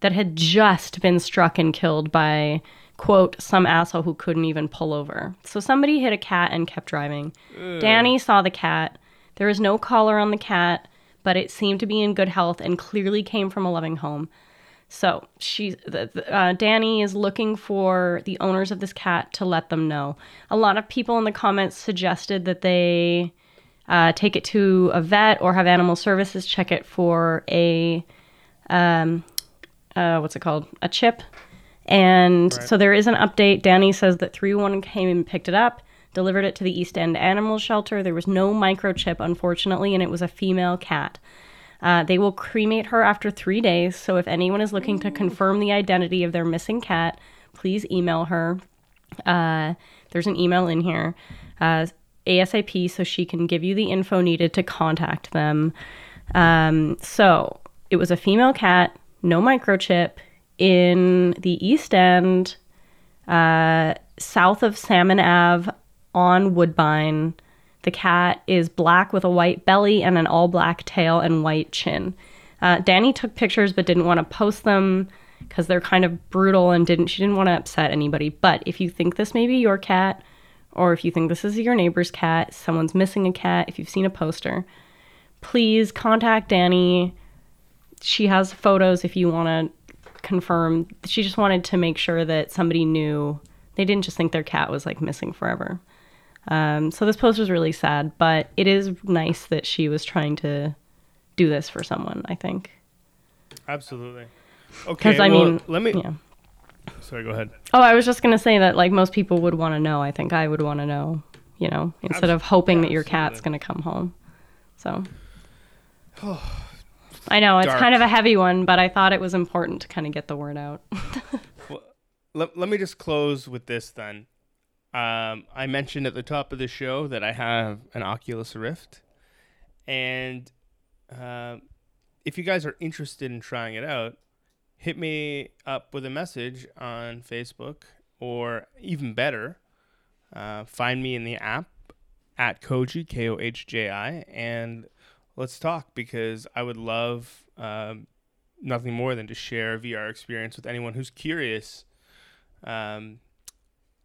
[0.00, 2.60] that had just been struck and killed by
[2.98, 5.34] quote some asshole who couldn't even pull over.
[5.44, 7.32] So somebody hit a cat and kept driving.
[7.80, 8.98] Danny saw the cat.
[9.36, 10.86] There was no collar on the cat,
[11.22, 14.28] but it seemed to be in good health and clearly came from a loving home.
[14.88, 19.44] So she, the, the- uh, Danny is looking for the owners of this cat to
[19.44, 20.16] let them know.
[20.50, 23.32] A lot of people in the comments suggested that they
[23.88, 28.04] uh, take it to a vet or have animal services check it for a,
[28.70, 29.24] um,
[29.96, 31.22] uh, what's it called, a chip.
[31.86, 32.62] And Right.
[32.68, 33.62] so there is an update.
[33.62, 35.82] Danny says that 311 came and picked it up,
[36.14, 38.02] delivered it to the East End Animal Shelter.
[38.02, 41.18] There was no microchip, unfortunately, and it was a female cat.
[41.80, 43.96] Uh, they will cremate her after three days.
[43.96, 47.20] So if anyone is looking to confirm the identity of their missing cat,
[47.54, 48.58] please email her.
[49.24, 49.74] Uh,
[50.10, 51.14] there's an email in here,
[51.60, 51.86] uh,
[52.26, 55.72] ASAP, so she can give you the info needed to contact them.
[56.34, 57.60] Um, so
[57.90, 60.12] it was a female cat, no microchip,
[60.58, 62.56] in the East End,
[63.28, 65.70] uh, south of Sammon Ave
[66.14, 67.34] on Woodbine.
[67.88, 71.72] The cat is black with a white belly and an all black tail and white
[71.72, 72.12] chin.
[72.60, 76.70] Uh, Danny took pictures but didn't want to post them because they're kind of brutal
[76.70, 78.28] and didn't she didn't want to upset anybody.
[78.28, 80.22] But if you think this may be your cat,
[80.72, 83.88] or if you think this is your neighbor's cat, someone's missing a cat, if you've
[83.88, 84.66] seen a poster,
[85.40, 87.14] please contact Danny.
[88.02, 90.88] She has photos if you want to confirm.
[91.06, 93.40] She just wanted to make sure that somebody knew.
[93.76, 95.80] They didn't just think their cat was like missing forever.
[96.48, 100.36] Um, so this post was really sad, but it is nice that she was trying
[100.36, 100.74] to
[101.36, 102.22] do this for someone.
[102.26, 102.70] I think
[103.68, 104.26] Absolutely.
[104.86, 105.10] Okay.
[105.10, 105.92] because I well, mean, let me.
[105.94, 106.12] yeah.
[107.00, 107.50] Sorry, go ahead.
[107.72, 110.02] Oh, I was just gonna say that like most people would want to know.
[110.02, 111.22] I think I would want to know.
[111.58, 114.14] You know, instead of hoping that your cat's gonna come home.
[114.76, 115.02] So.
[116.22, 116.42] Oh,
[117.28, 117.80] I know it's Dark.
[117.80, 120.28] kind of a heavy one, but I thought it was important to kind of get
[120.28, 120.82] the word out.
[122.34, 124.26] Let, let me just close with this then.
[124.94, 129.02] Um, I mentioned at the top of the show that I have an Oculus Rift,
[129.86, 130.50] and
[131.10, 131.62] um
[132.24, 134.18] if you guys are interested in trying it out,
[134.76, 137.84] hit me up with a message on Facebook,
[138.20, 139.56] or even better,
[140.34, 141.70] uh, find me in the app
[142.36, 144.86] at Koji K O H J I, and
[145.36, 148.08] let's talk because I would love um,
[148.60, 151.86] nothing more than to share VR experience with anyone who's curious.
[152.62, 153.20] Um,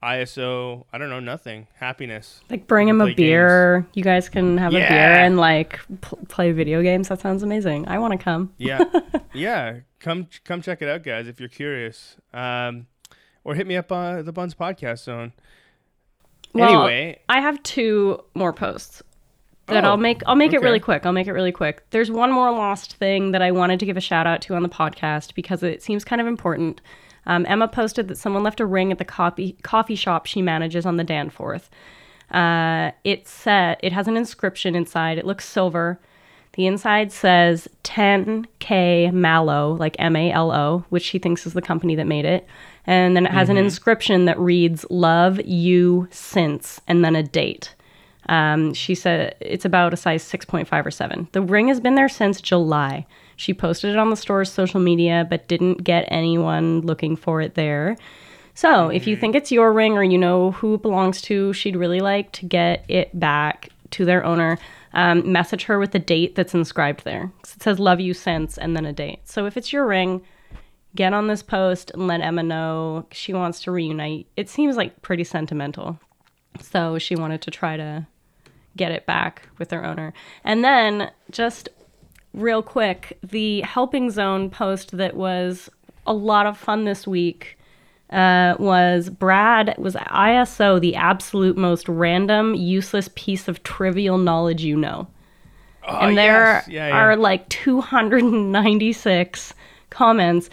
[0.03, 1.67] ISO, I don't know, nothing.
[1.75, 2.41] Happiness.
[2.49, 3.87] Like bring him a beer.
[3.93, 7.07] You guys can have a beer and like pl- play video games.
[7.09, 7.87] That sounds amazing.
[7.87, 8.53] I want to come.
[8.57, 8.83] Yeah,
[9.33, 9.79] yeah.
[9.99, 12.17] Come, come check it out, guys, if you're curious.
[12.33, 12.87] Um,
[13.45, 15.31] or hit me up on the Buns Podcast Zone.
[16.53, 19.01] Well, anyway, I have two more posts
[19.67, 20.21] that Oh, I'll make.
[20.27, 21.05] I'll make it really quick.
[21.05, 21.83] I'll make it really quick.
[21.91, 24.61] There's one more lost thing that I wanted to give a shout out to on
[24.63, 26.81] the podcast because it seems kind of important.
[27.25, 30.86] Um, Emma posted that someone left a ring at the coffee coffee shop she manages
[30.86, 31.69] on the Danforth.
[32.31, 35.17] Uh, it said it has an inscription inside.
[35.17, 35.99] It looks silver.
[36.53, 41.62] The inside says 10K Mallow, like M A L O, which she thinks is the
[41.62, 42.47] company that made it.
[42.86, 47.73] And then it has an inscription that reads, Love you since, and then a date.
[48.29, 51.27] Um, she said it's about a size 6.5 or 7.
[51.31, 53.05] The ring has been there since July.
[53.36, 57.56] She posted it on the store's social media, but didn't get anyone looking for it
[57.56, 57.98] there.
[58.56, 61.76] So if you think it's your ring or you know who it belongs to, she'd
[61.76, 64.58] really like to get it back to their owner.
[64.93, 67.32] Um, message her with the date that's inscribed there.
[67.41, 69.22] It says "Love you since" and then a date.
[69.24, 70.22] So if it's your ring,
[70.96, 74.28] get on this post and let Emma know she wants to reunite.
[74.38, 76.00] It seems like pretty sentimental.
[76.62, 78.06] So she wanted to try to
[78.76, 80.13] get it back with their owner.
[80.43, 81.69] And then just
[82.34, 85.69] real quick, the Helping Zone post that was
[86.06, 87.58] a lot of fun this week
[88.10, 94.78] uh, was Brad was ISO the absolute most random, useless piece of trivial knowledge you
[94.78, 95.08] know.
[95.86, 96.67] Oh, and there yes.
[96.69, 96.96] Yeah, yeah.
[96.96, 99.54] are like 296
[99.89, 100.50] comments.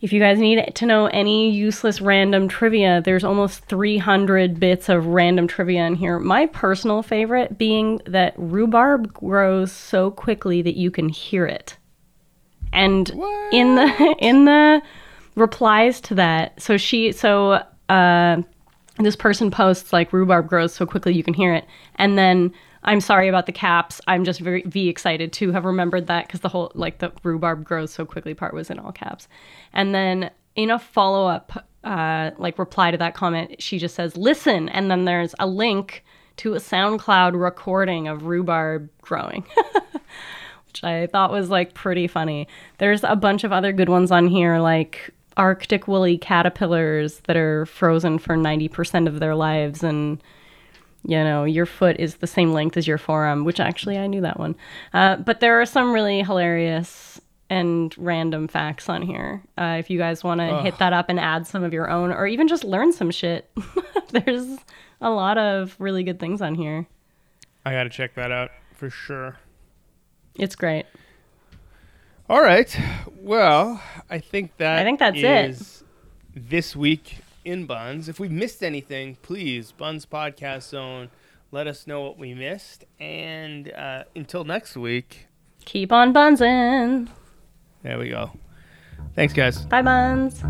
[0.00, 5.06] If you guys need to know any useless random trivia, there's almost 300 bits of
[5.06, 6.18] random trivia in here.
[6.18, 11.76] My personal favorite being that rhubarb grows so quickly that you can hear it.
[12.72, 13.10] And
[13.52, 14.82] in the in the
[15.34, 18.42] replies to that, so she so uh
[18.98, 22.52] this person posts like rhubarb grows so quickly you can hear it and then
[22.84, 26.40] i'm sorry about the caps i'm just very v excited to have remembered that because
[26.40, 29.28] the whole like the rhubarb grows so quickly part was in all caps
[29.72, 34.68] and then in a follow-up uh, like reply to that comment she just says listen
[34.70, 36.04] and then there's a link
[36.36, 39.44] to a soundcloud recording of rhubarb growing
[40.76, 42.48] which I thought was like pretty funny.
[42.78, 47.64] There's a bunch of other good ones on here, like Arctic woolly caterpillars that are
[47.66, 49.82] frozen for 90% of their lives.
[49.82, 50.22] And,
[51.06, 54.20] you know, your foot is the same length as your forearm, which actually I knew
[54.22, 54.56] that one.
[54.92, 59.42] Uh, but there are some really hilarious and random facts on here.
[59.56, 62.10] Uh, if you guys want to hit that up and add some of your own,
[62.10, 63.48] or even just learn some shit,
[64.10, 64.58] there's
[65.00, 66.86] a lot of really good things on here.
[67.64, 69.36] I got to check that out for sure.
[70.34, 70.86] It's great.
[72.28, 72.76] All right.
[73.20, 75.84] Well, I think that I think that's it.
[76.34, 78.08] this week in Buns.
[78.08, 81.10] If we missed anything, please, Buns Podcast Zone,
[81.52, 82.84] let us know what we missed.
[82.98, 85.28] And uh, until next week,
[85.64, 87.08] Keep on bunsin'.
[87.82, 88.30] there we go.
[89.14, 89.64] Thanks, guys.
[89.66, 90.40] Bye, buns.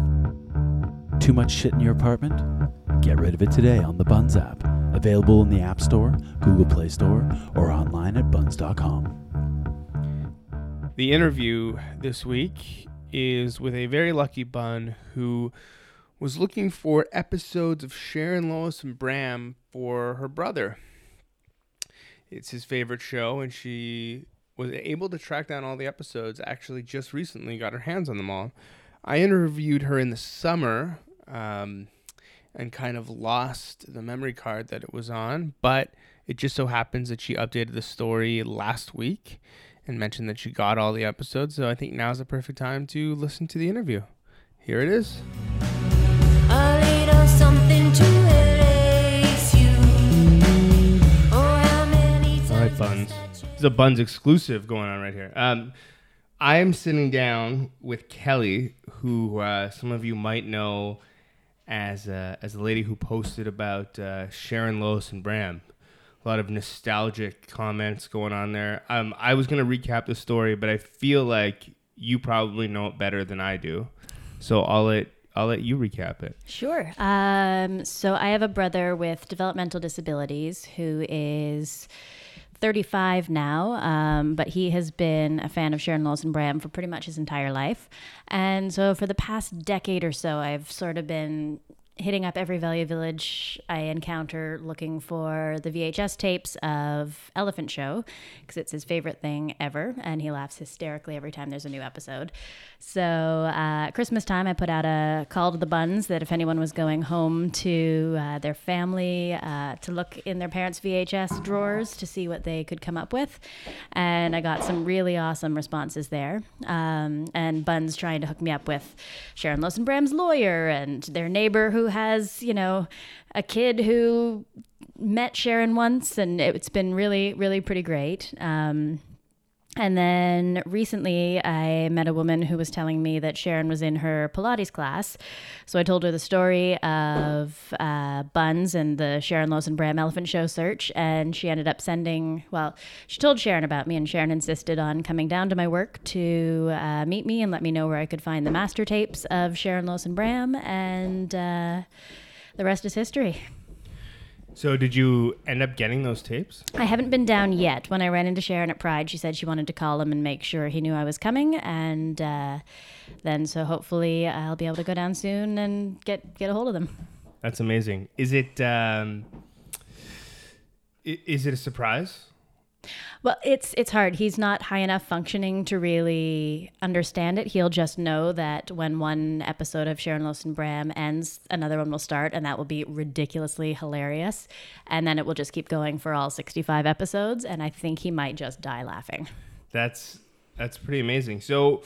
[1.24, 2.40] Too much shit in your apartment?
[3.02, 4.62] Get rid of it today on the Buns app.
[4.94, 9.22] Available in the App Store, Google Play Store, or online at buns.com.
[10.96, 15.52] The interview this week is with a very lucky bun who
[16.18, 20.79] was looking for episodes of Sharon Lois and Bram for her brother.
[22.31, 24.26] It's his favorite show, and she
[24.57, 26.40] was able to track down all the episodes.
[26.46, 28.52] Actually, just recently got her hands on them all.
[29.05, 30.98] I interviewed her in the summer
[31.29, 31.88] um,
[32.55, 35.90] and kind of lost the memory card that it was on, but
[36.26, 39.40] it just so happens that she updated the story last week
[39.87, 41.55] and mentioned that she got all the episodes.
[41.55, 44.02] So I think now's the perfect time to listen to the interview.
[44.59, 45.22] Here it is.
[52.78, 53.10] Bunz.
[53.10, 55.32] I said This is a Bunz exclusive going on right here.
[55.34, 55.72] Um,
[56.38, 60.98] I am sitting down with Kelly, who uh, some of you might know
[61.66, 65.62] as uh, as the lady who posted about uh, Sharon Lois and Bram.
[66.24, 68.82] A lot of nostalgic comments going on there.
[68.88, 72.98] Um, I was gonna recap the story, but I feel like you probably know it
[72.98, 73.88] better than I do,
[74.38, 76.37] so I'll let I'll let you recap it.
[76.46, 76.92] Sure.
[76.96, 81.88] Um, so I have a brother with developmental disabilities who is
[82.61, 86.68] 35 now, um, but he has been a fan of Sharon Lois and Bram for
[86.68, 87.88] pretty much his entire life.
[88.29, 91.61] And so for the past decade or so, I've sort of been
[91.98, 98.04] hitting up every Value Village I encounter looking for the VHS tapes of Elephant Show
[98.42, 101.80] because it's his favorite thing ever, and he laughs hysterically every time there's a new
[101.80, 102.32] episode.
[102.78, 106.61] So uh, Christmas time, I put out a call to the bunz that if anyone
[106.61, 111.96] was going home to uh, their family uh, to look in their parents' VHS drawers
[111.96, 113.40] to see what they could come up with,
[113.92, 116.42] and I got some really awesome responses there.
[116.66, 118.94] Um, and Bunz trying to hook me up with
[119.35, 122.87] Sharon Lois Bram's lawyer and their neighbor who has, you know,
[123.35, 124.44] a kid who
[124.99, 128.33] met Sharon once, and it's been really, really pretty great.
[128.38, 129.01] Um,
[129.76, 133.96] and then recently, I met a woman who was telling me that Sharon was in
[133.96, 135.16] her Pilates class.
[135.66, 140.28] So I told her the story of uh, Bunz and the Sharon and Bram Elephant
[140.28, 140.90] Show search.
[140.94, 142.74] And she ended up sending, well,
[143.06, 146.70] she told Sharon about me, and Sharon insisted on coming down to my work to
[146.72, 149.56] uh, meet me and let me know where I could find the master tapes of
[149.56, 150.54] Sharon and Bram.
[150.56, 151.82] And uh,
[152.56, 153.42] the rest is history.
[154.56, 156.64] So did you end up getting those tapes?
[156.76, 157.90] I haven't been down yet.
[157.90, 160.22] When I ran into Sharon at Pride, she said she wanted to call him and
[160.22, 162.60] make sure he knew I was coming, and uh,
[163.22, 166.68] then so hopefully I'll be able to go down soon and get get a hold
[166.68, 166.88] of them.
[167.42, 168.08] That's amazing.
[168.16, 169.26] Is it um,
[171.04, 172.24] is it a surprise?
[173.22, 174.16] Well, it's it's hard.
[174.16, 177.48] He's not high enough functioning to really understand it.
[177.48, 181.98] He'll just know that when one episode of Sharon and Bram ends, another one will
[181.98, 184.46] start, and that will be ridiculously hilarious.
[184.87, 187.44] And then it will just keep going for all sixty-five episodes.
[187.44, 189.29] And I think he might just die laughing.
[189.72, 190.20] That's
[190.57, 191.40] that's pretty amazing.
[191.40, 191.83] So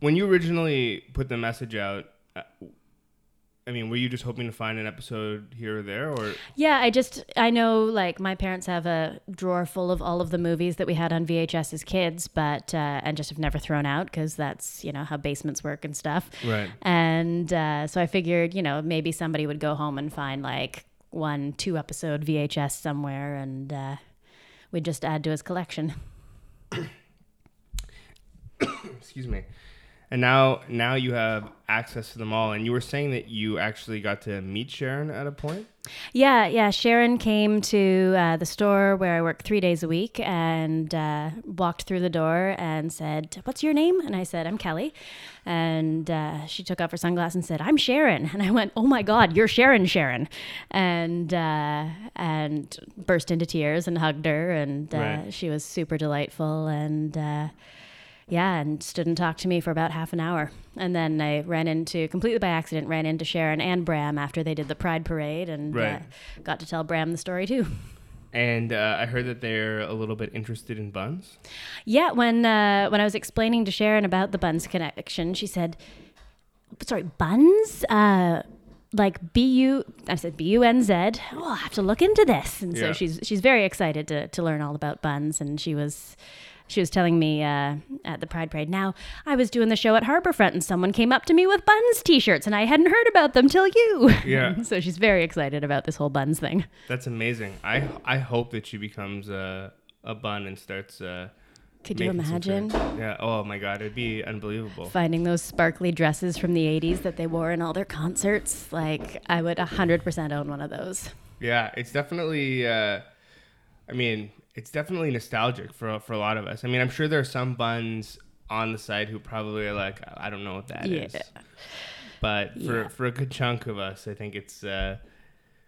[0.00, 2.04] when you originally put the message out,
[2.36, 2.42] uh,
[3.66, 6.80] I mean, were you just hoping to find an episode here or there, or Yeah,
[6.80, 10.36] I just I know like my parents have a drawer full of all of the
[10.36, 13.86] movies that we had on VHS as kids, but uh, and just have never thrown
[13.86, 16.30] out because that's you know how basements work and stuff.
[16.44, 16.70] Right.
[16.82, 20.84] And uh, so I figured you know maybe somebody would go home and find like
[21.08, 23.96] one two episode VHS somewhere, and uh,
[24.72, 25.94] we'd just add to his collection.
[28.60, 29.44] excuse me?
[30.14, 32.52] And now now you have access to them all.
[32.52, 35.66] And you were saying that you actually got to meet Sharon at a point.
[36.12, 36.70] Yeah, yeah.
[36.70, 41.30] Sharon came to uh, the store where I work three days a week and uh,
[41.44, 43.98] walked through the door and said, What's your name?
[44.02, 44.94] And I said, I'm Kelly.
[45.44, 48.26] And uh, she took off her sunglasses and said, I'm Sharon.
[48.34, 50.28] And I went, Oh my God, you're Sharon, Sharon.
[50.70, 54.52] And, uh, and burst into tears and hugged her.
[54.52, 55.34] And uh, Right.
[55.34, 56.68] she was super delightful.
[56.68, 57.48] And, uh,
[58.28, 60.50] yeah, and stood and talked to me for about half an hour.
[60.76, 64.54] And then I ran into, completely by accident, ran into Sharon and Bram after they
[64.54, 65.96] did the Pride Parade and Right.
[65.96, 67.66] uh, got to tell Bram the story too.
[68.32, 71.36] And uh, I heard that they're a little bit interested in bunz.
[71.84, 75.76] Yeah, when uh, when I was explaining to Sharon about the Bunz connection, she said,
[76.82, 77.84] "Sorry, Bunz?
[77.88, 78.42] Uh,
[78.92, 80.92] like B U?" I said B U N Z.
[81.32, 82.60] Oh, I'll have to look into this.
[82.60, 86.16] And so she's she's very excited to to learn all about Bunz, and she was
[86.66, 88.70] She was telling me uh, at the Pride Parade.
[88.70, 88.94] Now,
[89.26, 92.02] I was doing the show at Harbourfront, and someone came up to me with bunz
[92.02, 94.10] T-shirts, and I hadn't heard about them till you.
[94.24, 94.62] Yeah.
[94.62, 96.64] so she's very excited about this whole bunz thing.
[96.88, 97.54] That's amazing.
[97.62, 101.00] I I hope that she becomes a a bun and starts.
[101.00, 101.28] Uh,
[101.84, 102.70] Could you imagine.
[102.70, 103.16] Yeah.
[103.20, 104.86] Oh my God, it'd be unbelievable.
[104.86, 108.72] finding those sparkly dresses from the '80s that they wore in all their concerts?
[108.72, 111.10] Like, I would 100% own one of those.
[111.40, 112.66] Yeah, it's definitely.
[112.66, 113.00] Uh,
[113.88, 116.64] I mean, it's definitely nostalgic for for a lot of us.
[116.64, 118.18] I mean, I'm sure there are some bunz
[118.50, 121.14] on the site who probably are like, I don't know what that is.
[121.14, 121.22] Yeah.
[122.20, 122.88] But for Yeah.
[122.88, 124.98] for a good chunk of us, I think it's uh,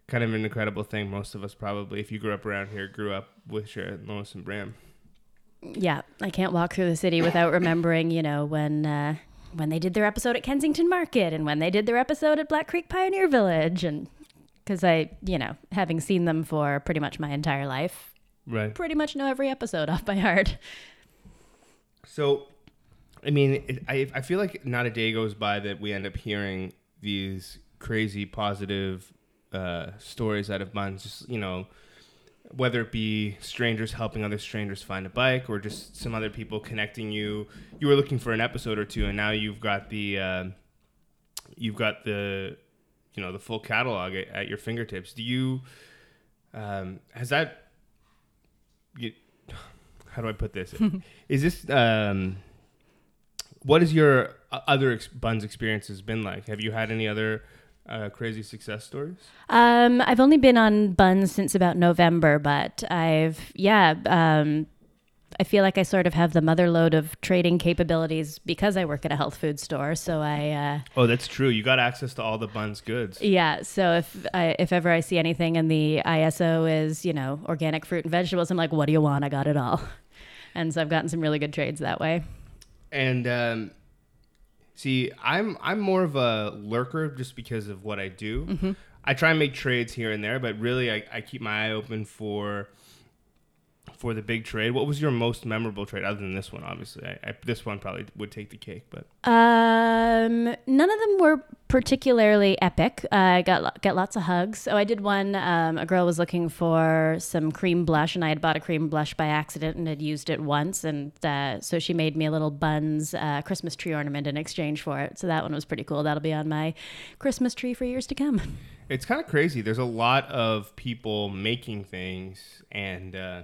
[0.09, 1.11] kind of an incredible thing.
[1.11, 4.35] Most of us probably, if you grew up around here, grew up with Sharon, Lois,
[4.35, 4.75] and Bram.
[5.63, 9.17] Yeah, I can't walk through the city without remembering, you know, when uh,
[9.53, 12.49] when they did their episode at Kensington Market and when they did their episode at
[12.49, 14.07] Black Creek Pioneer Village, and
[14.65, 18.13] because I, you know, having seen them for pretty much my entire life,
[18.47, 18.75] Right.
[18.75, 20.57] pretty much know every episode off by heart.
[22.07, 22.47] So,
[23.25, 26.07] I mean, it, I I feel like not a day goes by that we end
[26.07, 29.13] up hearing these crazy positive
[29.53, 31.03] uh, stories out of bunz.
[31.03, 31.67] Just you know,
[32.55, 36.61] whether it be strangers helping other strangers find a bike, or just some other people
[36.61, 37.47] connecting you.
[37.81, 40.45] You were looking for an episode or two, and now you've got the uh,
[41.57, 42.57] you've got the
[43.15, 45.13] you know the full catalog at, at your fingertips.
[45.13, 45.63] Do you
[46.55, 47.66] um, has that
[48.99, 49.13] you,
[50.11, 50.75] how do I put this?
[51.29, 52.37] is this um,
[53.63, 56.47] what has your uh, other ex- bunz experiences been like?
[56.47, 57.43] Have you had any other
[57.89, 59.17] uh, crazy success stories?
[59.49, 64.67] Um, I've only been on bunz since about November, but I've yeah, um,
[65.39, 68.85] I feel like I sort of have the mother load of trading capabilities because I
[68.85, 69.95] work at a health food store.
[69.95, 70.51] So I.
[70.51, 71.49] Uh, Oh, that's true.
[71.49, 73.21] You got access to all the bunz goods.
[73.21, 77.41] Yeah, so if I, if ever I see anything and the ISO is you know
[77.47, 79.25] organic fruit and vegetables, I'm like, what do you want?
[79.25, 79.81] I got it all,
[80.55, 82.25] and so I've gotten some really good trades that way.
[82.93, 83.71] And um,
[84.75, 88.75] see, I'm I'm more of a lurker just because of what I do.
[89.05, 91.71] I try and make trades here and there, but really, I, I keep my eye
[91.73, 92.69] open for
[93.97, 94.71] for the big trade.
[94.73, 96.63] What was your most memorable trade, other than this one?
[96.65, 101.19] Obviously, I, I, this one probably would take the cake, but Um, none of them
[101.19, 103.05] were particularly epic.
[103.11, 104.61] Uh, I got got lots of hugs.
[104.61, 105.35] So I did one.
[105.35, 108.89] Um, a girl was looking for some cream blush, and I had bought a cream
[108.89, 112.31] blush by accident and had used it once, and uh, so she made me a
[112.31, 115.19] little bunz uh, Christmas tree ornament in exchange for it.
[115.19, 116.03] So that one was pretty cool.
[116.03, 116.75] That'll be on my
[117.19, 118.41] Christmas tree for years to come.
[118.89, 119.63] It's kind of crazy.
[119.63, 123.43] There's a lot of people making things and uh,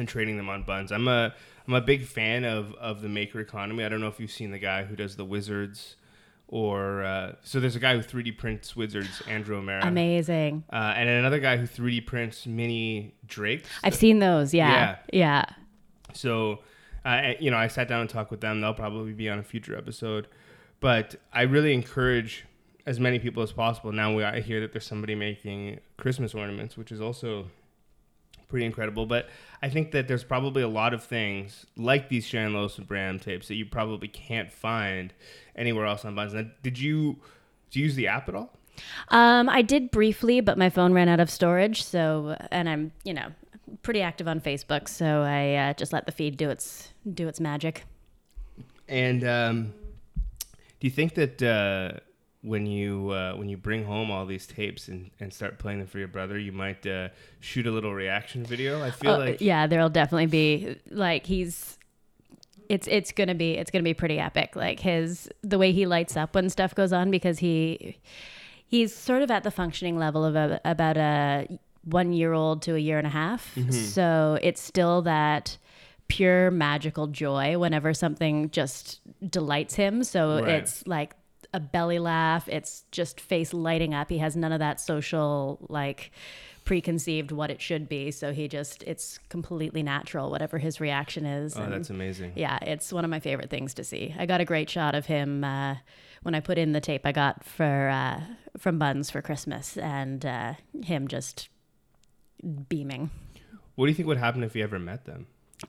[0.00, 0.90] and trading them on bunz.
[0.92, 1.34] I'm a
[1.66, 3.84] I'm a big fan of of the maker economy.
[3.84, 5.96] I don't know if you've seen the guy who does the wizards,
[6.48, 10.64] or uh, so there's a guy who 3D prints wizards, Andrew O'Mara, Amazing.
[10.72, 13.68] uh, and another guy who 3D prints mini drakes.
[13.82, 14.52] I've seen those.
[14.52, 14.96] Yeah.
[15.12, 15.44] Yeah.
[16.14, 16.58] So,
[17.04, 18.60] uh, you know, I sat down and talked with them.
[18.60, 20.28] They'll probably be on a future episode.
[20.80, 22.44] But I really encourage
[22.86, 23.92] as many people as possible.
[23.92, 27.46] Now we, I hear that there's somebody making Christmas ornaments, which is also
[28.52, 29.06] pretty incredible.
[29.06, 29.28] But
[29.62, 33.18] I think that there's probably a lot of things like these Sharon Lois and Bram
[33.18, 35.12] tapes that you probably can't find
[35.56, 36.34] anywhere else on Bunz.
[36.62, 37.16] Did you,
[37.70, 38.52] did you use the app at all?
[39.08, 41.82] Um, I did briefly, but my phone ran out of storage.
[41.82, 43.32] So, and I'm, you know,
[43.82, 44.86] pretty active on Facebook.
[44.86, 47.84] So I uh, just let the feed do its do its magic.
[48.88, 49.72] And um,
[50.78, 52.00] do you think that uh,
[52.42, 55.86] when you uh, when you bring home all these tapes and, and start playing them
[55.88, 57.08] for your brother, you might uh,
[57.40, 58.82] shoot a little reaction video?
[58.82, 61.78] I feel Oh, like yeah, there'll definitely be like he's.
[62.68, 64.56] It's it's gonna be it's gonna be pretty epic.
[64.56, 67.98] Like his the way he lights up when stuff goes on because he
[68.66, 71.46] he's sort of at the functioning level of a, about a
[71.84, 73.56] one year old to a year and a half.
[73.70, 75.58] So it's still that
[76.08, 80.02] pure magical joy whenever something just delights him.
[80.04, 80.48] So Right.
[80.48, 81.12] it's like
[81.54, 82.48] a belly laugh.
[82.48, 84.08] It's just face lighting up.
[84.10, 86.10] He has none of that social like
[86.64, 88.10] preconceived what it should be.
[88.10, 91.56] So he just it's completely natural whatever his reaction is.
[91.56, 92.32] oh, and- that's amazing.
[92.36, 94.14] yeah, it's one of my favorite things to see.
[94.18, 95.76] I got a great shot of him uh,
[96.22, 98.20] when I put in the tape I got for uh,
[98.58, 101.48] from Bunz for Christmas, and uh, him just
[102.68, 103.10] beaming.
[103.74, 105.26] What do you think would happen if you ever met them?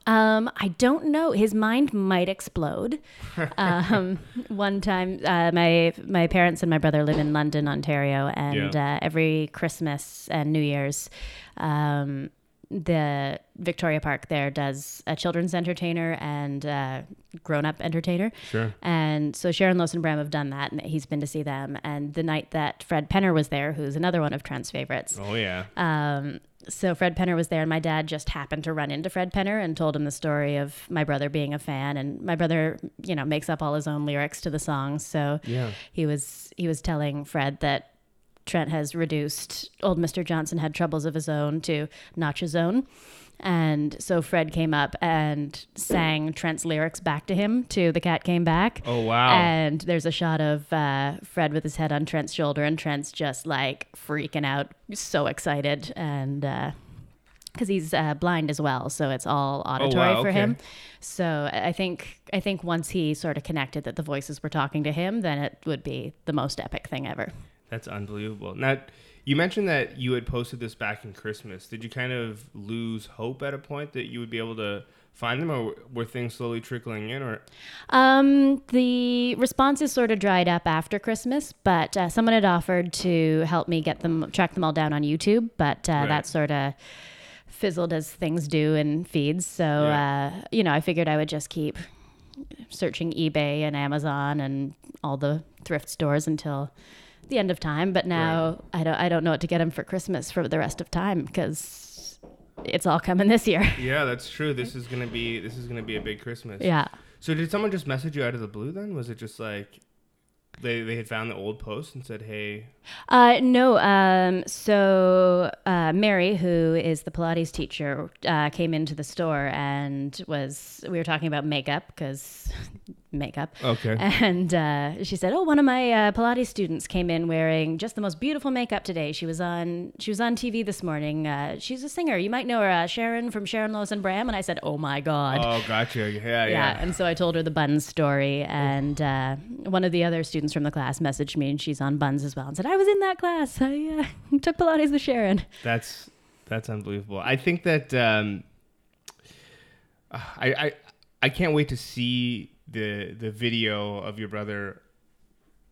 [0.08, 1.32] Um, I don't know.
[1.32, 3.00] His mind might explode.
[3.58, 8.74] um, one time, uh, my my parents and my brother live in London, Ontario, and
[8.74, 8.96] Yeah.
[8.96, 11.10] uh, every Christmas and New Year's,
[11.58, 12.30] um,
[12.72, 17.02] the Victoria Park there does a children's entertainer and uh,
[17.44, 18.32] grown up entertainer.
[18.50, 18.74] Sure.
[18.82, 21.78] And so Sharon Lois and Bram have done that, and he's been to see them.
[21.84, 25.36] And the night that Fred Penner was there, who's another one of Trent's favorites, Oh
[25.36, 25.66] yeah.
[25.78, 26.40] um,
[26.70, 29.64] so Fred Penner was there, and my dad just happened to run into Fred Penner
[29.64, 31.98] and told him the story of my brother being a fan.
[31.98, 35.06] And my brother, you know, makes up all his own lyrics to the songs.
[35.06, 35.72] So Yeah.
[35.92, 37.90] he was he was telling Fred that
[38.46, 40.24] Trent has reduced old Mr.
[40.26, 42.86] Johnson had troubles of his own to notch his own.
[43.40, 48.24] And so Fred came up and sang Trent's lyrics back to him to The Cat
[48.24, 48.82] Came Back.
[48.86, 49.32] Oh wow.
[49.34, 53.12] And there's a shot of uh, Fred with his head on Trent's shoulder, and Trent's
[53.12, 56.46] just like freaking out, so excited, and
[57.52, 60.40] because he's uh, blind as well, so it's all auditory Oh, wow, for okay.
[60.40, 60.58] him.
[61.02, 64.84] So I think I think once he sort of connected that the voices were talking
[64.86, 67.32] to him, then it would be the most epic thing ever.
[67.70, 68.56] That's unbelievable.
[68.56, 68.78] Now,
[69.26, 71.68] you mentioned that you had posted this back in Christmas.
[71.68, 74.84] Did you kind of lose hope at a point that you would be able to
[75.14, 77.22] find them, or were things slowly trickling in?
[77.22, 77.42] Or
[77.90, 83.42] Um, the responses sort of dried up after Christmas, but uh, someone had offered to
[83.42, 86.08] help me get them, track them all down on YouTube, but uh, Right.
[86.10, 86.74] that sort of
[87.46, 89.46] fizzled as things do in feeds.
[89.46, 90.32] So, Yeah.
[90.44, 91.78] uh, you know, I figured I would just keep
[92.70, 96.72] searching eBay and Amazon and all the thrift stores until
[97.30, 97.94] the end of time.
[97.94, 100.58] But now I don't, I don't know what to get them for Christmas for the
[100.60, 102.20] rest of time because
[102.64, 103.64] it's all coming this year.
[103.80, 104.54] yeah, that's true.
[104.54, 106.62] This is gonna be this is gonna be a big Christmas.
[106.62, 106.88] yeah.
[107.20, 108.72] So did someone just message you out of the blue?
[108.74, 109.80] Then was it just like
[110.62, 112.68] they they had found the old post and said, "Hey,
[113.10, 113.78] Uh, no.
[113.80, 120.22] Um, so uh, Mary, who is the Pilates teacher, uh, came into the store and
[120.28, 122.52] was we were talking about makeup because
[123.14, 123.56] makeup.
[123.64, 127.78] okay, And uh, she said, "Oh, one of my uh, Pilates students came in wearing
[127.78, 129.12] just the most beautiful makeup today.
[129.12, 131.28] She was on she was on TV this morning.
[131.28, 132.18] Uh, she's a singer.
[132.18, 134.78] You might know her, uh, Sharon from Sharon Lois and Bram." And I said, "Oh
[134.78, 136.82] my God." oh, gotcha, yeah, yeah." yeah.
[136.82, 139.36] And so I told her the bunz story, and uh,
[139.66, 142.36] one of the other students from the class messaged me, and she's on bunz as
[142.36, 143.62] well, and said, "I was in that class.
[143.62, 146.10] I uh, took Pilates with Sharon." That's
[146.48, 147.20] that's unbelievable.
[147.20, 148.44] I think that um,
[150.12, 150.72] I, I
[151.22, 154.82] I can't wait to see the the video of your brother.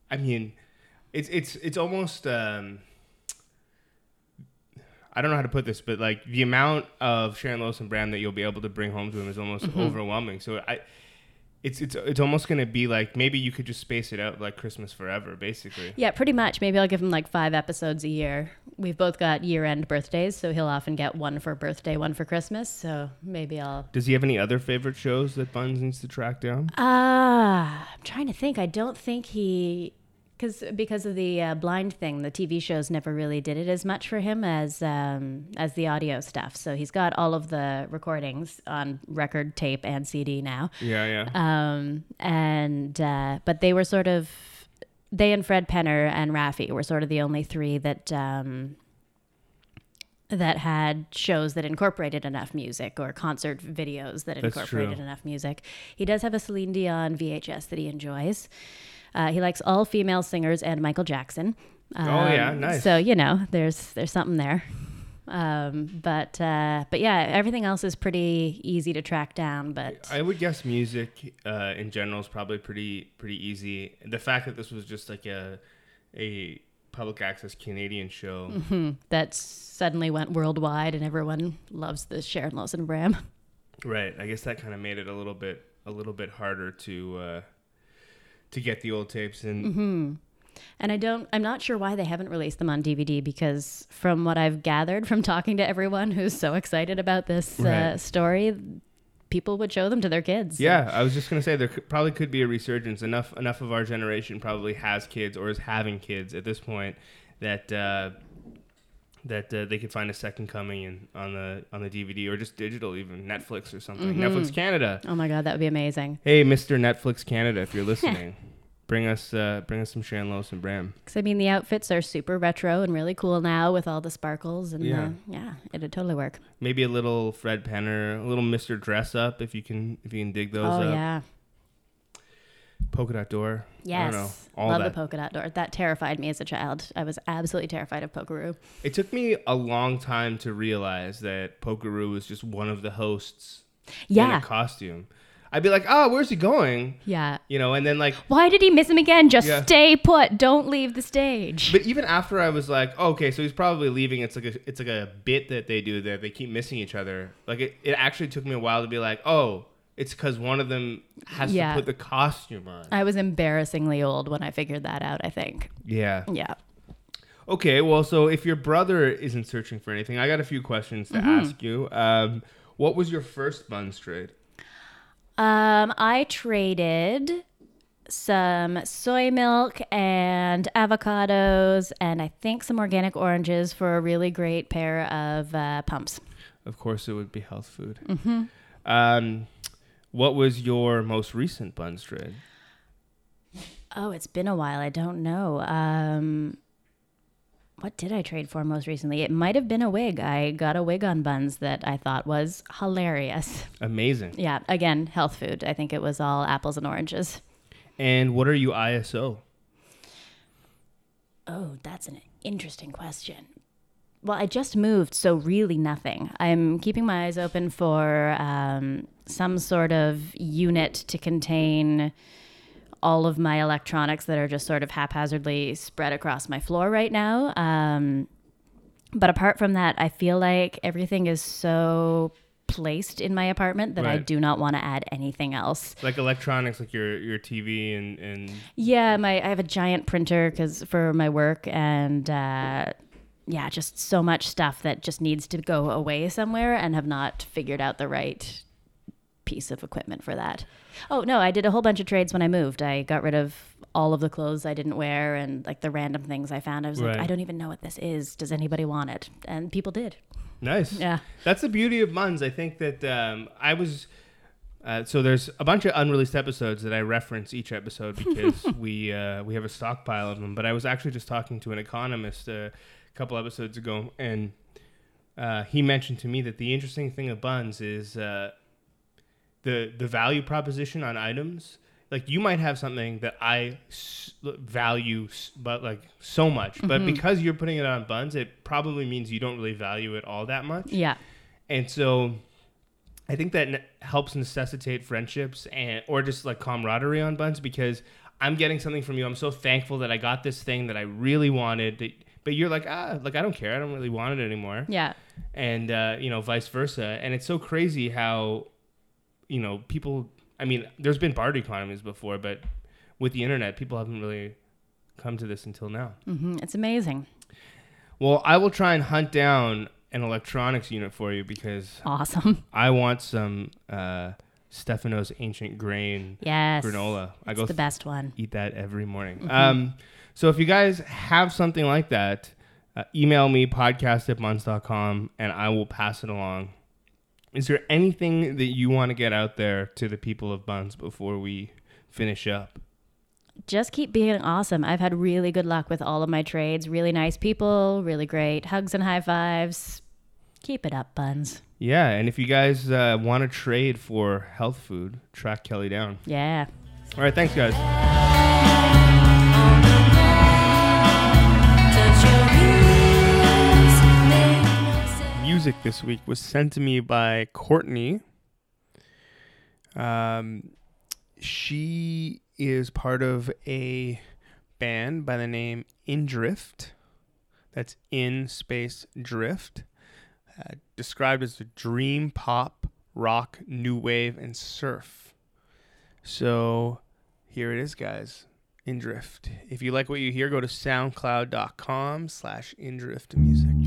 [0.10, 0.54] I mean,
[1.14, 2.80] it's it's it's almost um,
[5.14, 7.90] I don't know how to put this, but like the amount of Sharon Lois and
[7.90, 10.40] Bram that you'll be able to bring home to him is almost overwhelming.
[10.40, 10.80] So I.
[11.64, 14.58] It's, it's it's almost gonna be like maybe you could just space it out like
[14.58, 15.94] Christmas forever, basically.
[15.96, 16.60] Yeah, pretty much.
[16.60, 18.52] Maybe I'll give him like five episodes a year.
[18.78, 22.68] We've both got year-end birthdays, so he'll often get one for birthday, one for Christmas.
[22.68, 23.88] So maybe I'll.
[23.92, 26.72] Does he have any other favorite shows that Bunz needs to track down?
[26.78, 28.58] Ah, I'm trying to think.
[28.58, 29.94] I don't think he,
[30.42, 33.86] because because of the uh, blind thing, the TV shows never really did it as
[33.86, 36.56] much for him as um, as the audio stuff.
[36.56, 40.72] So he's got all of the recordings on record, tape, and CD now.
[40.80, 41.30] Yeah, yeah.
[41.36, 44.30] Um, and uh, but they were sort of
[45.12, 48.78] they and Fred Penner and Raffi were sort of the only three that um,
[50.30, 55.62] that had shows that incorporated enough music or concert videos that incorporated enough music.
[55.96, 58.50] He does have a Celine Dion VHS that he enjoys.
[59.14, 61.56] Uh, he likes all female singers and Michael Jackson.
[61.96, 62.84] Oh, yeah, Um, nice.
[62.84, 64.64] So you know, there's there's something there.
[65.28, 69.74] Um, but uh, but yeah, everything else is pretty easy to track down.
[69.74, 73.96] But I would guess music uh, in general is probably pretty pretty easy.
[74.06, 75.60] The fact that this was just like a
[76.18, 76.60] a
[76.92, 78.92] public access Canadian show, Mm-hmm.
[79.10, 83.16] that suddenly went worldwide and everyone loves the Sharon Lois and Bram.
[83.86, 84.14] right?
[84.20, 87.18] I guess that kind of made it a little bit a little bit harder to
[87.18, 87.42] uh,
[88.52, 90.14] to get the old tapes and Mm-hmm.
[90.80, 94.26] And I don't, I'm not sure why they haven't released them on DVD because from
[94.26, 98.56] what I've gathered from talking to everyone who's so excited about this uh, story,
[99.30, 100.60] people would show them to their kids.
[100.60, 103.02] Yeah, I was just gonna say there could, probably could be a resurgence.
[103.02, 106.96] Enough enough of our generation probably has kids or is having kids at this point
[107.40, 108.12] that uh,
[109.26, 112.38] that uh, they could find a second coming in on the on the DVD or
[112.38, 114.16] just digital, even Netflix or something.
[114.16, 115.02] Netflix Canada.
[115.08, 116.20] Oh my God, that would be amazing.
[116.24, 116.80] Hey, Mr.
[116.80, 118.36] Netflix Canada, if you're listening,
[118.88, 120.94] bring us uh, bring us some Sharon Lois and Bram.
[121.04, 124.12] Because I mean, the outfits are super retro and really cool now with all the
[124.12, 124.74] sparkles.
[124.74, 125.06] And Yeah.
[125.06, 126.40] uh, yeah, it'd totally work.
[126.60, 128.80] Maybe a little Fred Penner, a little Mr.
[128.80, 130.94] Dress Up, if you can if you can dig those oh, up.
[130.94, 131.22] yeah.
[132.92, 133.66] Polka dot door.
[133.68, 134.14] I Yes.
[134.14, 134.30] don't know.
[134.58, 134.94] All Love that.
[134.94, 135.50] the polka dot door.
[135.50, 136.90] That terrified me as a child.
[136.96, 138.56] I was absolutely terrified of Polkaroo.
[138.84, 142.92] It took me a long time to realize that Polkaroo was just one of the
[142.92, 143.64] hosts
[144.10, 144.38] in Yeah.
[144.38, 145.08] a costume.
[145.54, 146.96] I'd be like, oh, where's he going?
[147.06, 147.38] Yeah.
[147.50, 149.28] You know, and then like, Why did he miss him again?
[149.30, 149.62] Just Yeah.
[149.64, 150.38] stay put.
[150.38, 151.72] Don't leave the stage.
[151.74, 154.22] but even after I was like, oh, okay, so he's probably leaving.
[154.22, 156.96] It's like a, it's like a bit that they do that they keep missing each
[156.96, 157.32] other.
[157.48, 159.66] Like it, it actually took me a while to be like, oh,
[160.02, 161.70] it's because one of them has Yeah.
[161.74, 162.86] to put the costume on.
[162.92, 165.70] I was embarrassingly old when I figured that out, I think.
[165.86, 166.24] yeah.
[166.32, 166.54] Yeah.
[167.48, 171.10] Okay, well, so if your brother isn't searching for anything, I got a few questions
[171.10, 171.30] to Mm-hmm.
[171.40, 171.88] ask you.
[171.92, 172.44] Um,
[172.78, 174.32] what was your first bunz trade?
[175.38, 177.44] Um, I traded
[178.08, 184.70] some soy milk and avocados, and I think some organic oranges for a really great
[184.70, 186.20] pair of uh, pumps.
[186.66, 188.00] Of course, it would be health food.
[188.08, 188.44] Mm-hmm.
[188.86, 189.48] Um,
[190.12, 192.36] what was your most recent bunz trade?
[193.96, 194.80] Oh, it's been a while.
[194.80, 195.60] I don't know.
[195.62, 196.58] Um,
[197.82, 199.22] what did I trade for most recently?
[199.22, 200.20] It might have been a wig.
[200.20, 203.66] I got a wig on bunz that I thought was hilarious.
[203.82, 204.36] Amazing.
[204.38, 205.64] Yeah, again, health food.
[205.64, 207.42] I think it was all apples and oranges.
[207.98, 209.38] And what are you ISO?
[211.48, 213.48] Oh, that's an interesting question.
[214.24, 216.30] Well, I just moved, so really nothing.
[216.40, 222.12] I'm keeping my eyes open for um, some sort of unit to contain
[223.04, 227.12] all of my electronics that are just sort of haphazardly spread across my floor right
[227.12, 227.54] now.
[227.56, 228.28] Um,
[229.14, 232.32] but apart from that, I feel like everything is so
[232.68, 235.94] placed in my apartment that I do not want to add anything else.
[236.02, 240.50] Like electronics, like your your TV and and Yeah, my I have a giant printer
[240.50, 242.94] because for my work and uh,
[243.48, 247.44] yeah, just so much stuff that just needs to go away somewhere and have not
[247.52, 248.64] figured out the right
[249.54, 250.66] piece of equipment for that.
[251.10, 252.82] Oh no, I did a whole bunch of trades when I moved.
[252.82, 253.54] I got rid of
[253.94, 256.86] all of the clothes I didn't wear and like the random things I found.
[256.88, 257.12] I was Right.
[257.16, 258.36] like, I don't even know what this is.
[258.36, 259.30] Does anybody want it?
[259.46, 260.16] And people did.
[260.62, 260.94] nice.
[260.94, 261.20] Yeah.
[261.44, 262.42] That's the beauty of bunz.
[262.42, 264.08] I think that um, I was.
[264.84, 269.12] Uh, so there's a bunch of unreleased episodes that I reference each episode because we
[269.14, 270.56] uh, we have a stockpile of them.
[270.56, 272.72] But I was actually just talking to an economist uh, a
[273.16, 274.54] couple episodes ago, and
[275.38, 278.52] uh, he mentioned to me that the interesting thing of bunz is uh,
[279.64, 281.78] the the value proposition on items.
[282.10, 287.06] Like you might have something that I s- value, s- but like so much, but
[287.06, 290.46] because you're putting it on bunz, it probably means you don't really value it all
[290.48, 290.88] that much.
[290.88, 291.16] Yeah.
[291.70, 292.34] And so
[293.30, 298.02] I think that ne- helps necessitate friendships and or just like camaraderie on bunz because
[298.42, 299.26] I'm getting something from you.
[299.26, 302.00] I'm so thankful that I got this thing that I really wanted.
[302.00, 302.12] That,
[302.44, 303.74] but you're like, ah, like I don't care.
[303.76, 304.86] I don't really want it anymore.
[304.90, 305.14] Yeah.
[305.54, 307.06] And uh, you know, vice versa.
[307.22, 308.68] And it's so crazy how,
[309.52, 310.30] you know, people.
[310.60, 312.62] I mean, there's been barter economies before, but
[313.20, 314.56] with the internet, people haven't really
[315.18, 316.14] come to this until now.
[316.26, 317.26] hmm It's amazing.
[318.20, 322.64] Well, I will try and hunt down an electronics unit for you because Awesome.
[322.74, 324.34] I want some uh,
[324.70, 326.86] Stefano's Ancient Grain Yes.
[326.86, 327.32] granola.
[327.48, 328.34] I go It's the best one.
[328.38, 329.50] eat that every morning.
[329.50, 329.94] Um,
[330.36, 332.52] so if you guys have something like that,
[332.96, 336.70] uh, email me podcast at bunz.com and I will pass it along.
[337.54, 340.96] Is there anything that you want to get out there to the people of Bunz
[340.96, 341.74] before we
[342.10, 342.80] finish up?
[343.68, 344.84] just keep being awesome.
[344.84, 346.88] I've had really good luck with all of my trades.
[346.90, 350.02] Really nice people, really great hugs and high fives.
[350.64, 351.62] Keep it up, bunz.
[351.80, 356.20] Yeah, and if you guys uh, want to trade for health food, track Kelly down.
[356.26, 356.68] Yeah.
[357.18, 358.01] All right, thanks, guys.
[365.62, 368.20] Music this week was sent to me by Courtney.
[369.96, 370.72] Um,
[371.40, 374.20] she is part of a
[374.80, 376.94] band by the name Indrift.
[377.74, 379.84] That's in space drift.
[380.58, 385.36] Uh, described as dream pop, rock, new wave, and surf.
[386.24, 387.02] So
[387.46, 388.48] here it is, guys.
[388.88, 389.50] Indrift.
[389.70, 393.81] If you like what you hear, go to soundcloud.com slash indrift music.